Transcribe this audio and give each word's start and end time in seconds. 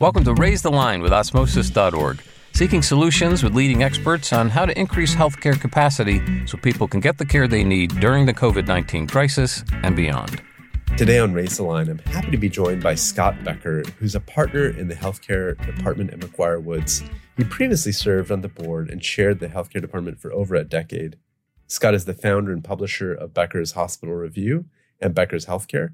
Welcome 0.00 0.24
to 0.24 0.32
Raise 0.32 0.62
the 0.62 0.70
Line 0.70 1.02
with 1.02 1.12
Osmosis.org, 1.12 2.22
seeking 2.54 2.80
solutions 2.80 3.42
with 3.44 3.54
leading 3.54 3.82
experts 3.82 4.32
on 4.32 4.48
how 4.48 4.64
to 4.64 4.80
increase 4.80 5.14
healthcare 5.14 5.60
capacity 5.60 6.22
so 6.46 6.56
people 6.56 6.88
can 6.88 7.00
get 7.00 7.18
the 7.18 7.26
care 7.26 7.46
they 7.46 7.64
need 7.64 8.00
during 8.00 8.24
the 8.24 8.32
COVID 8.32 8.66
19 8.66 9.06
crisis 9.06 9.62
and 9.82 9.94
beyond. 9.94 10.40
Today 10.96 11.18
on 11.18 11.34
Raise 11.34 11.58
the 11.58 11.64
Line, 11.64 11.90
I'm 11.90 11.98
happy 11.98 12.30
to 12.30 12.38
be 12.38 12.48
joined 12.48 12.82
by 12.82 12.94
Scott 12.94 13.44
Becker, 13.44 13.82
who's 13.98 14.14
a 14.14 14.20
partner 14.20 14.70
in 14.70 14.88
the 14.88 14.94
healthcare 14.94 15.54
department 15.66 16.14
at 16.14 16.20
McGuireWoods. 16.20 17.06
He 17.36 17.44
previously 17.44 17.92
served 17.92 18.32
on 18.32 18.40
the 18.40 18.48
board 18.48 18.88
and 18.88 19.02
chaired 19.02 19.38
the 19.38 19.48
healthcare 19.48 19.82
department 19.82 20.18
for 20.18 20.32
over 20.32 20.54
a 20.54 20.64
decade. 20.64 21.18
Scott 21.66 21.92
is 21.92 22.06
the 22.06 22.14
founder 22.14 22.52
and 22.52 22.64
publisher 22.64 23.12
of 23.12 23.34
Becker's 23.34 23.72
Hospital 23.72 24.14
Review 24.14 24.64
and 24.98 25.14
Becker's 25.14 25.44
Healthcare. 25.44 25.90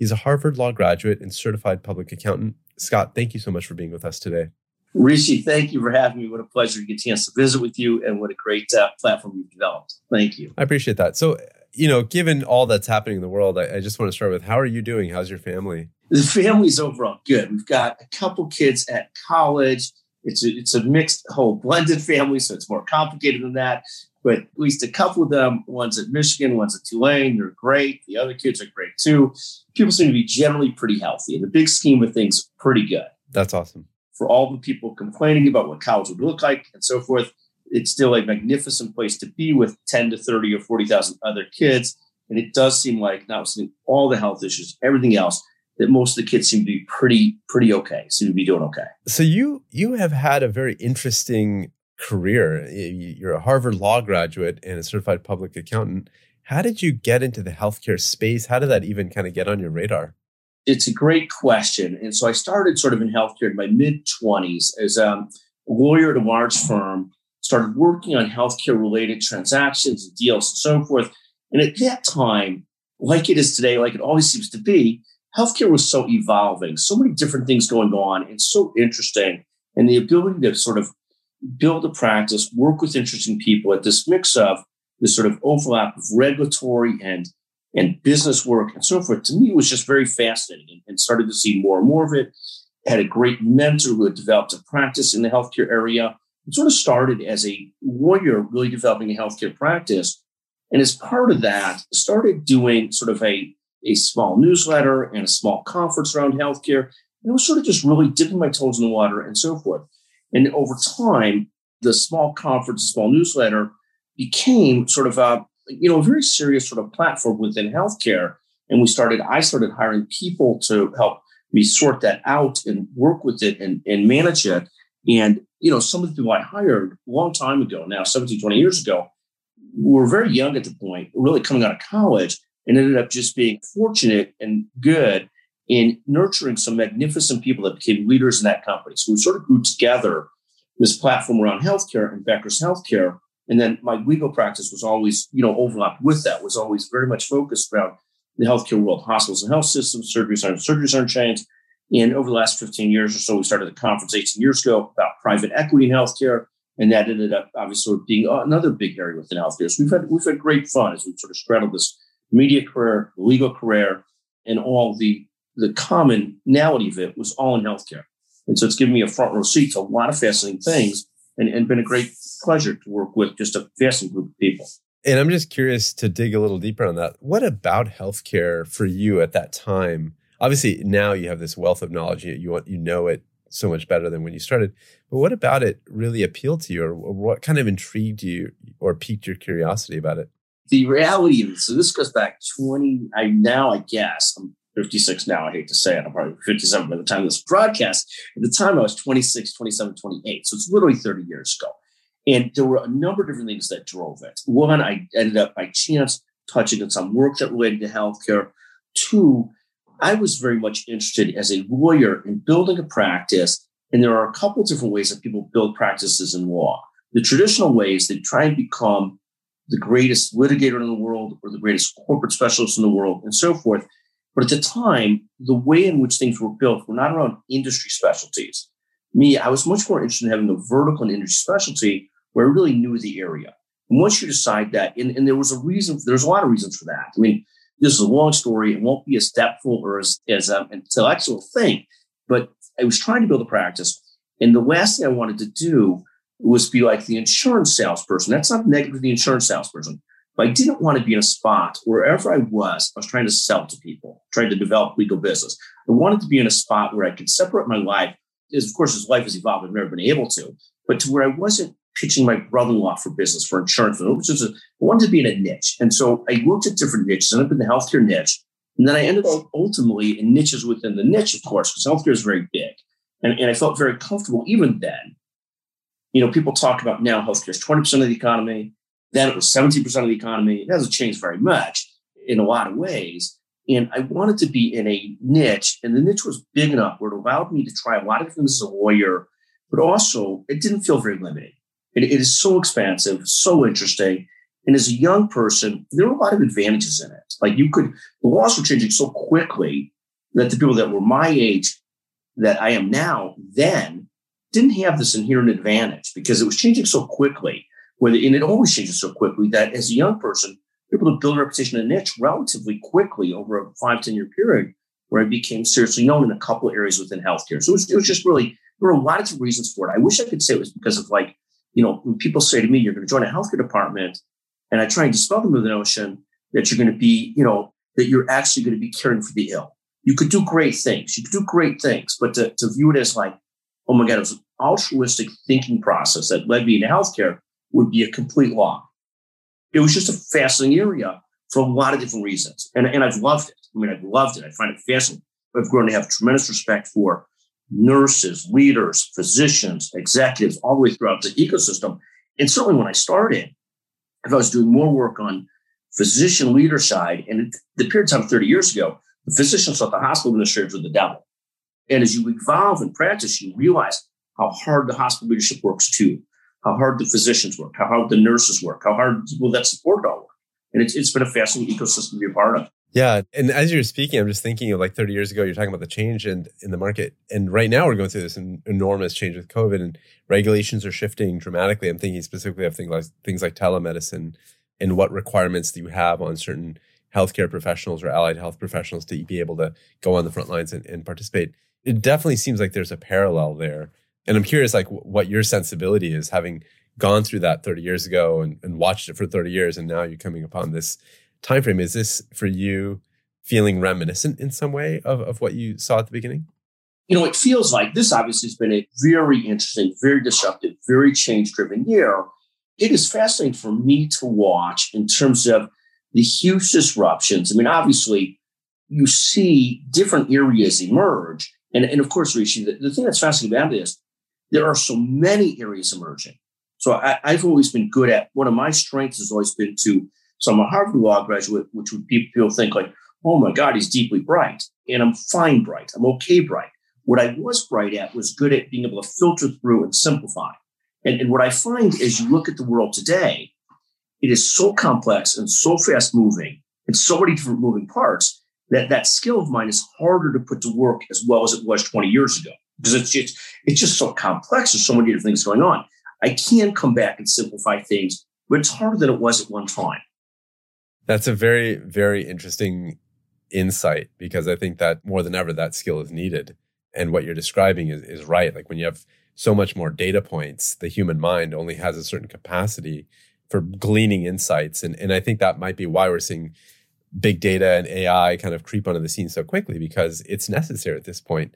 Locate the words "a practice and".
212.78-214.02, 243.42-244.54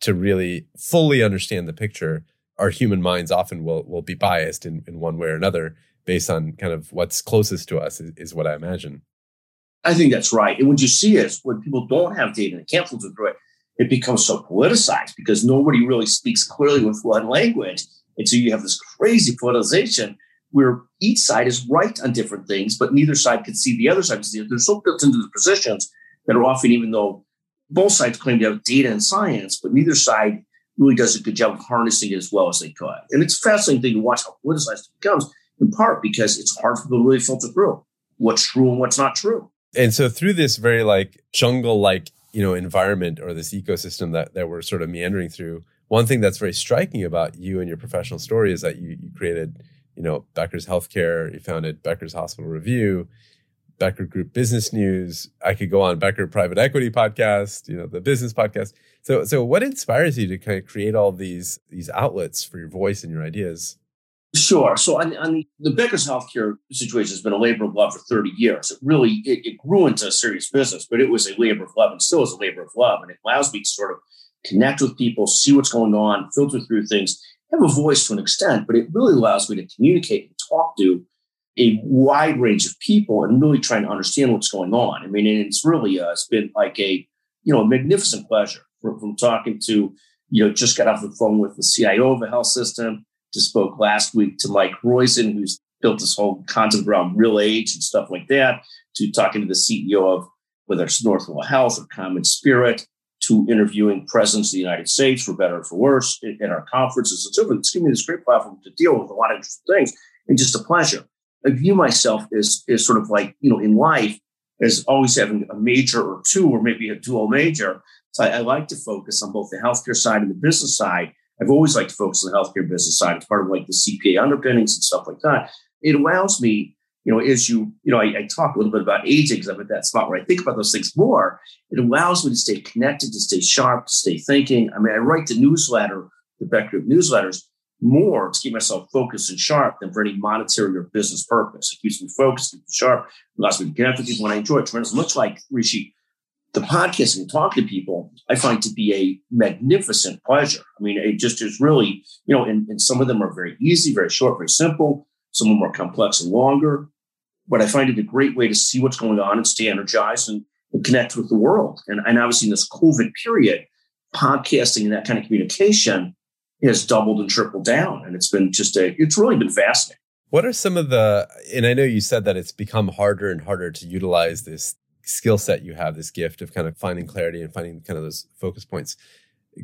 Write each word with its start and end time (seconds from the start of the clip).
to 0.00 0.14
really 0.14 0.66
fully 0.76 1.22
understand 1.22 1.68
the 1.68 1.72
picture, 1.72 2.24
our 2.58 2.70
human 2.70 3.02
minds 3.02 3.30
often 3.30 3.64
will 3.64 3.84
will 3.84 4.02
be 4.02 4.14
biased 4.14 4.66
in, 4.66 4.84
in 4.86 5.00
one 5.00 5.18
way 5.18 5.28
or 5.28 5.36
another 5.36 5.76
based 6.04 6.30
on 6.30 6.52
kind 6.52 6.72
of 6.72 6.92
what's 6.92 7.20
closest 7.20 7.68
to 7.68 7.78
us 7.78 8.00
is, 8.00 8.12
is 8.16 8.34
what 8.34 8.46
I 8.46 8.54
imagine. 8.54 9.02
I 9.84 9.94
think 9.94 10.12
that's 10.12 10.32
right. 10.32 10.58
And 10.58 10.68
what 10.68 10.80
you 10.80 10.88
see 10.88 11.16
is 11.16 11.40
when 11.42 11.60
people 11.60 11.86
don't 11.86 12.16
have 12.16 12.34
data 12.34 12.56
and 12.56 12.66
can't 12.66 12.88
filter 12.88 13.08
through 13.14 13.28
it, 13.28 13.36
it 13.78 13.90
becomes 13.90 14.24
so 14.24 14.42
politicized 14.42 15.14
because 15.16 15.44
nobody 15.44 15.86
really 15.86 16.06
speaks 16.06 16.44
clearly 16.44 16.84
with 16.84 17.00
one 17.02 17.28
language. 17.28 17.84
And 18.16 18.28
so 18.28 18.36
you 18.36 18.50
have 18.52 18.62
this 18.62 18.80
crazy 18.80 19.36
politicization 19.36 20.16
where 20.50 20.80
each 21.00 21.18
side 21.18 21.46
is 21.46 21.66
right 21.68 22.00
on 22.00 22.12
different 22.12 22.46
things, 22.46 22.78
but 22.78 22.94
neither 22.94 23.14
side 23.14 23.44
can 23.44 23.54
see 23.54 23.76
the 23.76 23.88
other 23.88 24.02
side. 24.02 24.24
They're 24.24 24.58
so 24.58 24.80
built 24.80 25.02
into 25.02 25.18
the 25.18 25.30
positions 25.34 25.92
that 26.26 26.36
are 26.36 26.44
often, 26.44 26.70
even 26.70 26.92
though 26.92 27.25
both 27.70 27.92
sides 27.92 28.18
claim 28.18 28.38
to 28.40 28.50
have 28.50 28.62
data 28.62 28.90
and 28.90 29.02
science, 29.02 29.58
but 29.60 29.72
neither 29.72 29.94
side 29.94 30.44
really 30.78 30.94
does 30.94 31.16
a 31.16 31.22
good 31.22 31.34
job 31.34 31.54
of 31.54 31.60
harnessing 31.60 32.12
it 32.12 32.16
as 32.16 32.30
well 32.30 32.48
as 32.48 32.60
they 32.60 32.70
could. 32.70 32.94
And 33.10 33.22
it's 33.22 33.38
a 33.38 33.48
fascinating 33.48 33.82
thing 33.82 33.94
to 33.94 34.00
watch 34.00 34.22
how 34.24 34.36
politicized 34.44 34.86
it 34.86 35.00
becomes, 35.00 35.32
in 35.60 35.70
part 35.70 36.02
because 36.02 36.38
it's 36.38 36.58
hard 36.60 36.76
for 36.76 36.84
people 36.84 36.98
to 36.98 37.04
really 37.04 37.20
filter 37.20 37.48
through 37.48 37.84
what's 38.18 38.46
true 38.46 38.70
and 38.70 38.78
what's 38.78 38.98
not 38.98 39.14
true. 39.14 39.50
And 39.76 39.92
so 39.92 40.08
through 40.08 40.34
this 40.34 40.56
very 40.56 40.82
like 40.82 41.22
jungle 41.32 41.80
like, 41.80 42.10
you 42.32 42.42
know, 42.42 42.54
environment 42.54 43.20
or 43.20 43.34
this 43.34 43.52
ecosystem 43.52 44.12
that, 44.12 44.34
that 44.34 44.48
we're 44.48 44.62
sort 44.62 44.82
of 44.82 44.88
meandering 44.88 45.28
through, 45.28 45.64
one 45.88 46.06
thing 46.06 46.20
that's 46.20 46.38
very 46.38 46.52
striking 46.52 47.04
about 47.04 47.36
you 47.36 47.60
and 47.60 47.68
your 47.68 47.76
professional 47.76 48.18
story 48.18 48.52
is 48.52 48.60
that 48.62 48.76
you, 48.76 48.98
you 49.00 49.10
created, 49.16 49.62
you 49.94 50.02
know, 50.02 50.24
Becker's 50.34 50.66
Healthcare, 50.66 51.32
you 51.32 51.40
founded 51.40 51.82
Becker's 51.82 52.12
Hospital 52.12 52.50
Review, 52.50 53.08
Becker 53.78 54.04
Group 54.04 54.32
Business 54.32 54.72
News. 54.72 55.30
I 55.44 55.54
could 55.54 55.70
go 55.70 55.82
on 55.82 55.98
Becker 55.98 56.26
Private 56.26 56.58
Equity 56.58 56.90
Podcast, 56.90 57.68
you 57.68 57.76
know, 57.76 57.86
the 57.86 58.00
business 58.00 58.32
podcast. 58.32 58.72
So, 59.02 59.24
so 59.24 59.44
what 59.44 59.62
inspires 59.62 60.18
you 60.18 60.26
to 60.28 60.38
kind 60.38 60.58
of 60.58 60.66
create 60.66 60.94
all 60.94 61.12
these 61.12 61.60
these 61.70 61.90
outlets 61.90 62.44
for 62.44 62.58
your 62.58 62.68
voice 62.68 63.02
and 63.02 63.12
your 63.12 63.22
ideas? 63.22 63.78
Sure. 64.34 64.76
So, 64.76 65.00
on, 65.00 65.16
on 65.16 65.32
the, 65.32 65.48
the 65.60 65.70
Becker's 65.70 66.06
healthcare 66.06 66.54
situation 66.70 67.12
has 67.12 67.22
been 67.22 67.32
a 67.32 67.38
labor 67.38 67.64
of 67.64 67.74
love 67.74 67.94
for 67.94 68.00
30 68.00 68.32
years. 68.36 68.70
It 68.70 68.78
really 68.82 69.22
it, 69.24 69.46
it 69.46 69.58
grew 69.58 69.86
into 69.86 70.08
a 70.08 70.12
serious 70.12 70.50
business, 70.50 70.86
but 70.90 71.00
it 71.00 71.10
was 71.10 71.26
a 71.28 71.40
labor 71.40 71.64
of 71.64 71.70
love 71.76 71.92
and 71.92 72.02
still 72.02 72.22
is 72.22 72.32
a 72.32 72.36
labor 72.36 72.62
of 72.62 72.70
love. 72.76 73.00
And 73.02 73.10
it 73.10 73.18
allows 73.24 73.52
me 73.52 73.60
to 73.60 73.68
sort 73.68 73.92
of 73.92 73.98
connect 74.44 74.80
with 74.80 74.98
people, 74.98 75.26
see 75.26 75.52
what's 75.52 75.72
going 75.72 75.94
on, 75.94 76.30
filter 76.34 76.60
through 76.60 76.86
things, 76.86 77.20
have 77.52 77.62
a 77.62 77.68
voice 77.68 78.06
to 78.06 78.12
an 78.12 78.18
extent, 78.18 78.66
but 78.66 78.76
it 78.76 78.88
really 78.92 79.14
allows 79.14 79.48
me 79.48 79.56
to 79.56 79.74
communicate 79.74 80.26
and 80.26 80.34
talk 80.48 80.76
to 80.78 81.04
a 81.58 81.80
wide 81.82 82.40
range 82.40 82.66
of 82.66 82.78
people 82.80 83.24
and 83.24 83.40
really 83.40 83.58
trying 83.58 83.82
to 83.82 83.88
understand 83.88 84.32
what's 84.32 84.50
going 84.50 84.74
on. 84.74 85.02
I 85.02 85.06
mean, 85.06 85.26
it's 85.26 85.64
really 85.64 85.98
uh, 85.98 86.10
it's 86.10 86.26
been 86.26 86.50
like 86.54 86.78
a 86.78 87.06
you 87.42 87.52
know 87.52 87.60
a 87.60 87.66
magnificent 87.66 88.28
pleasure 88.28 88.62
from, 88.80 88.98
from 89.00 89.16
talking 89.16 89.60
to 89.66 89.94
you 90.30 90.46
know, 90.46 90.52
just 90.52 90.76
got 90.76 90.88
off 90.88 91.02
the 91.02 91.14
phone 91.18 91.38
with 91.38 91.56
the 91.56 91.62
CIO 91.62 92.12
of 92.12 92.22
a 92.22 92.28
health 92.28 92.46
system. 92.46 93.04
Just 93.32 93.50
spoke 93.50 93.78
last 93.78 94.14
week 94.14 94.38
to 94.38 94.48
Mike 94.48 94.74
Roizen, 94.84 95.34
who's 95.34 95.60
built 95.80 96.00
this 96.00 96.16
whole 96.16 96.42
concept 96.46 96.86
around 96.86 97.16
real 97.16 97.38
age 97.38 97.74
and 97.74 97.82
stuff 97.82 98.08
like 98.10 98.26
that, 98.28 98.62
to 98.96 99.10
talking 99.12 99.42
to 99.42 99.46
the 99.46 99.54
CEO 99.54 100.16
of 100.16 100.26
whether 100.66 100.84
it's 100.84 101.04
Northwell 101.04 101.46
Health 101.46 101.78
or 101.78 101.86
Common 101.92 102.24
Spirit. 102.24 102.86
to 103.22 103.46
interviewing 103.48 104.06
presidents 104.06 104.50
of 104.50 104.52
the 104.52 104.60
United 104.60 104.88
States 104.88 105.24
for 105.24 105.34
better 105.34 105.60
or 105.60 105.64
for 105.64 105.76
worse 105.76 106.18
in, 106.22 106.36
in 106.38 106.50
our 106.50 106.66
conferences 106.70 107.24
and 107.24 107.34
so 107.34 107.44
forth. 107.44 107.58
It's 107.58 107.70
given 107.70 107.86
me 107.86 107.90
this 107.90 108.04
great 108.04 108.22
platform 108.24 108.58
to 108.62 108.70
deal 108.76 109.00
with 109.00 109.10
a 109.10 109.14
lot 109.14 109.30
of 109.30 109.36
interesting 109.36 109.74
things 109.74 109.92
and 110.28 110.36
just 110.36 110.54
a 110.54 110.58
pleasure. 110.58 111.04
I 111.46 111.50
view 111.50 111.74
myself 111.74 112.24
as, 112.36 112.64
as 112.68 112.84
sort 112.84 112.98
of 112.98 113.08
like, 113.08 113.36
you 113.40 113.50
know, 113.50 113.58
in 113.58 113.76
life, 113.76 114.18
as 114.60 114.84
always 114.88 115.16
having 115.16 115.46
a 115.50 115.56
major 115.56 116.02
or 116.02 116.22
two, 116.28 116.48
or 116.48 116.62
maybe 116.62 116.88
a 116.88 116.96
dual 116.96 117.28
major. 117.28 117.82
So 118.12 118.24
I, 118.24 118.28
I 118.28 118.38
like 118.38 118.68
to 118.68 118.76
focus 118.76 119.22
on 119.22 119.32
both 119.32 119.50
the 119.50 119.58
healthcare 119.58 119.96
side 119.96 120.22
and 120.22 120.30
the 120.30 120.34
business 120.34 120.76
side. 120.76 121.12
I've 121.40 121.50
always 121.50 121.76
liked 121.76 121.90
to 121.90 121.96
focus 121.96 122.24
on 122.24 122.32
the 122.32 122.38
healthcare 122.38 122.68
business 122.68 122.98
side. 122.98 123.16
It's 123.16 123.26
part 123.26 123.44
of 123.44 123.50
like 123.50 123.66
the 123.66 123.72
CPA 123.74 124.22
underpinnings 124.22 124.74
and 124.74 124.82
stuff 124.82 125.06
like 125.06 125.20
that. 125.20 125.50
It 125.82 125.94
allows 125.94 126.40
me, 126.40 126.76
you 127.04 127.12
know, 127.12 127.20
as 127.20 127.48
you, 127.48 127.72
you 127.82 127.92
know, 127.92 128.00
I, 128.00 128.18
I 128.18 128.28
talk 128.34 128.56
a 128.56 128.58
little 128.58 128.72
bit 128.72 128.80
about 128.80 129.06
aging 129.06 129.36
because 129.36 129.48
I'm 129.48 129.60
at 129.60 129.68
that 129.68 129.84
spot 129.84 130.08
where 130.08 130.20
I 130.20 130.24
think 130.24 130.40
about 130.40 130.56
those 130.56 130.72
things 130.72 130.96
more. 130.96 131.38
It 131.70 131.78
allows 131.78 132.24
me 132.24 132.30
to 132.30 132.36
stay 132.36 132.60
connected, 132.60 133.12
to 133.12 133.20
stay 133.20 133.40
sharp, 133.40 133.86
to 133.86 133.94
stay 133.94 134.18
thinking. 134.18 134.70
I 134.74 134.80
mean, 134.80 134.94
I 134.94 134.98
write 134.98 135.26
the 135.26 135.38
newsletter, 135.38 136.08
the 136.40 136.46
Beck 136.46 136.72
newsletters, 136.72 137.42
more 137.80 138.30
to 138.30 138.40
keep 138.40 138.52
myself 138.52 138.88
focused 138.92 139.30
and 139.30 139.38
sharp 139.38 139.76
than 139.80 139.92
for 139.92 140.00
any 140.00 140.16
monetary 140.16 140.76
or 140.76 140.84
business 140.92 141.24
purpose. 141.24 141.72
It 141.72 141.82
keeps 141.82 142.02
me 142.02 142.08
focused, 142.16 142.52
keeps 142.52 142.62
me 142.62 142.66
sharp, 142.72 143.08
allows 143.38 143.60
me 143.60 143.68
to 143.68 143.74
connect 143.74 143.98
with 143.98 144.06
people 144.06 144.24
when 144.24 144.32
I 144.32 144.36
enjoy 144.36 144.58
it 144.58 144.66
tremendously. 144.66 144.96
Much 144.96 145.16
like 145.16 145.40
Rishi, 145.50 145.94
the 146.54 146.60
podcasting 146.60 147.20
and 147.20 147.30
talking 147.30 147.64
to 147.64 147.68
people, 147.68 148.12
I 148.30 148.34
find 148.34 148.62
to 148.62 148.72
be 148.72 148.94
a 148.94 149.20
magnificent 149.30 150.22
pleasure. 150.24 150.62
I 150.78 150.82
mean, 150.82 150.98
it 150.98 151.18
just 151.18 151.42
is 151.42 151.60
really, 151.60 152.02
you 152.24 152.34
know, 152.34 152.44
and, 152.44 152.66
and 152.68 152.80
some 152.80 153.00
of 153.00 153.08
them 153.08 153.22
are 153.22 153.34
very 153.34 153.56
easy, 153.60 153.92
very 153.92 154.08
short, 154.08 154.38
very 154.38 154.48
simple. 154.48 155.06
Some 155.32 155.48
of 155.48 155.56
them 155.56 155.62
are 155.62 155.72
complex 155.72 156.22
and 156.22 156.32
longer. 156.32 156.88
But 157.46 157.60
I 157.60 157.66
find 157.66 157.90
it 157.90 157.98
a 157.98 158.02
great 158.02 158.36
way 158.36 158.48
to 158.48 158.54
see 158.54 158.80
what's 158.80 158.96
going 158.96 159.20
on 159.20 159.36
and 159.36 159.46
stay 159.46 159.68
energized 159.68 160.30
and, 160.30 160.42
and 160.72 160.82
connect 160.82 161.14
with 161.14 161.28
the 161.28 161.36
world. 161.36 161.80
And, 161.88 162.00
and 162.06 162.18
obviously 162.18 162.46
in 162.46 162.50
this 162.50 162.68
COVID 162.68 163.12
period, 163.22 163.66
podcasting 164.14 164.84
and 164.84 164.92
that 164.92 165.06
kind 165.06 165.18
of 165.18 165.26
communication 165.26 166.15
has 166.62 166.86
doubled 166.86 167.20
and 167.20 167.28
tripled 167.28 167.64
down. 167.64 168.04
And 168.04 168.14
it's 168.14 168.30
been 168.30 168.52
just 168.52 168.76
a, 168.76 168.94
it's 169.00 169.18
really 169.18 169.36
been 169.36 169.50
fascinating. 169.50 170.00
What 170.30 170.44
are 170.44 170.52
some 170.52 170.76
of 170.76 170.90
the, 170.90 171.28
and 171.54 171.66
I 171.66 171.74
know 171.74 171.84
you 171.84 172.00
said 172.00 172.24
that 172.24 172.36
it's 172.36 172.52
become 172.52 172.88
harder 172.88 173.30
and 173.30 173.42
harder 173.42 173.70
to 173.70 173.86
utilize 173.86 174.42
this 174.42 174.74
skill 175.02 175.38
set 175.38 175.62
you 175.62 175.74
have, 175.74 175.94
this 175.94 176.10
gift 176.10 176.42
of 176.42 176.52
kind 176.52 176.66
of 176.66 176.76
finding 176.76 177.06
clarity 177.06 177.40
and 177.40 177.52
finding 177.52 177.80
kind 177.80 177.96
of 177.96 178.02
those 178.02 178.26
focus 178.36 178.64
points. 178.64 178.96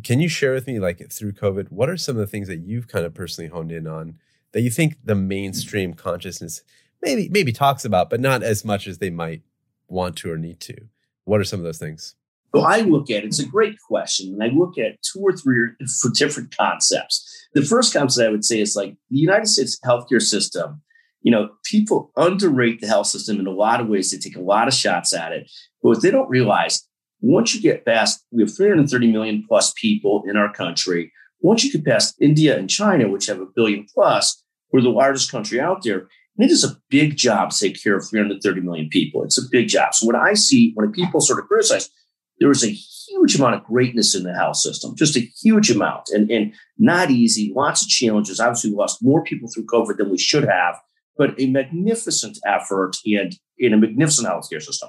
Can 0.04 0.20
you 0.20 0.28
share 0.28 0.54
with 0.54 0.66
me, 0.66 0.78
like 0.78 1.10
through 1.10 1.32
COVID, 1.32 1.70
what 1.70 1.90
are 1.90 1.96
some 1.96 2.16
of 2.16 2.20
the 2.20 2.26
things 2.26 2.48
that 2.48 2.60
you've 2.60 2.88
kind 2.88 3.04
of 3.04 3.12
personally 3.12 3.50
honed 3.50 3.72
in 3.72 3.86
on 3.86 4.18
that 4.52 4.60
you 4.60 4.70
think 4.70 4.96
the 5.04 5.14
mainstream 5.14 5.94
consciousness 5.94 6.62
maybe 7.02 7.28
maybe 7.28 7.52
talks 7.52 7.84
about, 7.84 8.08
but 8.08 8.20
not 8.20 8.42
as 8.42 8.64
much 8.64 8.86
as 8.86 8.98
they 8.98 9.10
might 9.10 9.42
want 9.88 10.16
to 10.18 10.30
or 10.30 10.38
need 10.38 10.60
to? 10.60 10.76
What 11.24 11.40
are 11.40 11.44
some 11.44 11.60
of 11.60 11.64
those 11.64 11.78
things? 11.78 12.14
So 12.54 12.62
I 12.62 12.80
look 12.80 13.10
at 13.10 13.24
it's 13.24 13.38
a 13.38 13.46
great 13.46 13.76
question, 13.88 14.34
and 14.34 14.42
I 14.42 14.54
look 14.54 14.78
at 14.78 15.02
two 15.02 15.20
or 15.20 15.32
three 15.32 15.68
for 16.00 16.10
different 16.10 16.56
concepts. 16.56 17.28
The 17.54 17.62
first 17.62 17.92
concept 17.92 18.26
I 18.26 18.30
would 18.30 18.44
say 18.44 18.60
is 18.60 18.76
like 18.76 18.96
the 19.10 19.18
United 19.18 19.46
States 19.46 19.78
healthcare 19.84 20.22
system. 20.22 20.82
You 21.22 21.30
know, 21.30 21.50
people 21.64 22.10
underrate 22.16 22.80
the 22.80 22.88
health 22.88 23.06
system 23.06 23.38
in 23.38 23.46
a 23.46 23.52
lot 23.52 23.80
of 23.80 23.86
ways. 23.86 24.10
They 24.10 24.18
take 24.18 24.36
a 24.36 24.40
lot 24.40 24.66
of 24.66 24.74
shots 24.74 25.14
at 25.14 25.32
it, 25.32 25.50
but 25.82 25.90
what 25.90 26.02
they 26.02 26.10
don't 26.10 26.28
realize 26.28 26.86
once 27.22 27.54
you 27.54 27.62
get 27.62 27.86
past, 27.86 28.24
we 28.32 28.42
have 28.42 28.54
330 28.54 29.12
million 29.12 29.44
plus 29.48 29.72
people 29.76 30.24
in 30.28 30.36
our 30.36 30.52
country. 30.52 31.12
Once 31.40 31.64
you 31.64 31.72
get 31.72 31.84
past 31.84 32.16
India 32.20 32.58
and 32.58 32.68
China, 32.68 33.08
which 33.08 33.26
have 33.26 33.40
a 33.40 33.46
billion 33.46 33.86
plus, 33.94 34.42
we're 34.72 34.80
the 34.80 34.88
largest 34.88 35.30
country 35.30 35.60
out 35.60 35.82
there. 35.84 36.08
And 36.36 36.48
it 36.48 36.50
is 36.50 36.64
a 36.64 36.76
big 36.90 37.16
job 37.16 37.50
to 37.50 37.58
take 37.58 37.80
care 37.80 37.96
of 37.96 38.08
330 38.08 38.60
million 38.62 38.88
people. 38.88 39.22
It's 39.22 39.38
a 39.38 39.48
big 39.50 39.68
job. 39.68 39.94
So 39.94 40.06
what 40.06 40.16
I 40.16 40.34
see 40.34 40.72
when 40.74 40.90
people 40.90 41.20
sort 41.20 41.38
of 41.38 41.46
criticize, 41.46 41.88
there 42.42 42.50
is 42.50 42.64
a 42.64 42.70
huge 42.72 43.36
amount 43.36 43.54
of 43.54 43.62
greatness 43.62 44.16
in 44.16 44.24
the 44.24 44.34
health 44.34 44.56
system, 44.56 44.96
just 44.96 45.16
a 45.16 45.30
huge 45.40 45.70
amount, 45.70 46.08
and, 46.08 46.28
and 46.28 46.52
not 46.76 47.08
easy, 47.08 47.52
lots 47.54 47.82
of 47.82 47.88
challenges. 47.88 48.40
Obviously, 48.40 48.70
we 48.70 48.76
lost 48.76 49.00
more 49.00 49.22
people 49.22 49.48
through 49.48 49.66
COVID 49.66 49.96
than 49.96 50.10
we 50.10 50.18
should 50.18 50.42
have, 50.42 50.74
but 51.16 51.40
a 51.40 51.46
magnificent 51.46 52.38
effort 52.44 52.96
and 53.06 53.36
in 53.58 53.72
a 53.72 53.76
magnificent 53.76 54.26
healthcare 54.26 54.60
system. 54.60 54.88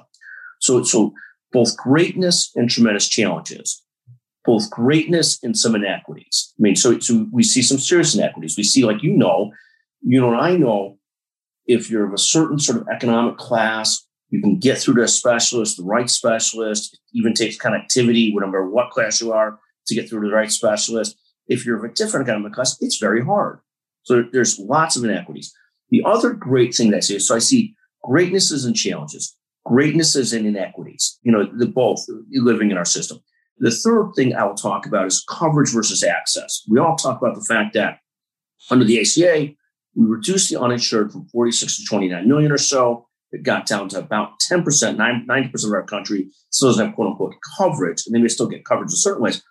So, 0.60 0.82
so 0.82 1.14
both 1.52 1.76
greatness 1.76 2.50
and 2.56 2.68
tremendous 2.68 3.08
challenges, 3.08 3.84
both 4.44 4.68
greatness 4.68 5.38
and 5.44 5.56
some 5.56 5.76
inequities. 5.76 6.52
I 6.58 6.60
mean, 6.60 6.74
so, 6.74 6.98
so 6.98 7.28
we 7.30 7.44
see 7.44 7.62
some 7.62 7.78
serious 7.78 8.16
inequities. 8.16 8.56
We 8.56 8.64
see, 8.64 8.84
like 8.84 9.04
you 9.04 9.12
know, 9.12 9.52
you 10.02 10.20
know, 10.20 10.32
and 10.32 10.40
I 10.40 10.56
know, 10.56 10.98
if 11.66 11.88
you're 11.88 12.04
of 12.04 12.12
a 12.12 12.18
certain 12.18 12.58
sort 12.58 12.80
of 12.80 12.88
economic 12.88 13.38
class 13.38 14.03
you 14.30 14.40
can 14.40 14.58
get 14.58 14.78
through 14.78 14.94
to 14.94 15.02
a 15.02 15.08
specialist, 15.08 15.76
the 15.76 15.84
right 15.84 16.10
specialist. 16.10 16.94
It 16.94 17.18
even 17.18 17.34
takes 17.34 17.58
connectivity, 17.58 18.32
no 18.34 18.46
matter 18.46 18.68
what 18.68 18.90
class 18.90 19.20
you 19.20 19.32
are, 19.32 19.58
to 19.86 19.94
get 19.94 20.08
through 20.08 20.22
to 20.22 20.28
the 20.28 20.34
right 20.34 20.50
specialist. 20.50 21.16
If 21.46 21.64
you're 21.64 21.76
of 21.76 21.84
a 21.84 21.94
different 21.94 22.28
economic 22.28 22.54
class, 22.54 22.76
it's 22.80 22.98
very 22.98 23.24
hard. 23.24 23.60
So 24.02 24.24
there's 24.32 24.58
lots 24.58 24.96
of 24.96 25.04
inequities. 25.04 25.54
The 25.90 26.02
other 26.04 26.32
great 26.32 26.74
thing 26.74 26.90
that 26.90 26.98
I 26.98 27.00
see 27.00 27.18
so 27.18 27.36
I 27.36 27.38
see 27.38 27.74
greatnesses 28.02 28.64
and 28.64 28.74
challenges, 28.74 29.36
greatnesses 29.64 30.32
and 30.32 30.46
inequities, 30.46 31.18
you 31.22 31.32
know, 31.32 31.48
the 31.56 31.66
both 31.66 32.04
living 32.32 32.70
in 32.70 32.76
our 32.76 32.84
system. 32.84 33.20
The 33.58 33.70
third 33.70 34.12
thing 34.16 34.34
I 34.34 34.44
will 34.44 34.54
talk 34.54 34.86
about 34.86 35.06
is 35.06 35.24
coverage 35.28 35.72
versus 35.72 36.02
access. 36.02 36.62
We 36.68 36.78
all 36.78 36.96
talk 36.96 37.20
about 37.20 37.36
the 37.36 37.44
fact 37.44 37.74
that 37.74 37.98
under 38.70 38.84
the 38.84 39.00
ACA, 39.00 39.54
we 39.94 40.06
reduced 40.06 40.50
the 40.50 40.60
uninsured 40.60 41.12
from 41.12 41.28
46 41.28 41.76
to 41.76 41.84
29 41.84 42.28
million 42.28 42.50
or 42.50 42.58
so 42.58 43.06
it 43.34 43.42
got 43.42 43.66
down 43.66 43.88
to 43.90 43.98
about 43.98 44.40
10%, 44.40 44.64
90% 44.64 45.66
of 45.66 45.72
our 45.72 45.82
country 45.82 46.30
still 46.50 46.68
doesn't 46.68 46.86
have 46.86 46.94
quote 46.94 47.08
unquote 47.08 47.34
coverage, 47.58 48.04
and 48.06 48.14
they 48.14 48.20
may 48.20 48.28
still 48.28 48.46
get 48.46 48.64
coverage 48.64 48.92
in 48.92 48.96
certain 48.96 49.22
ways. 49.22 49.42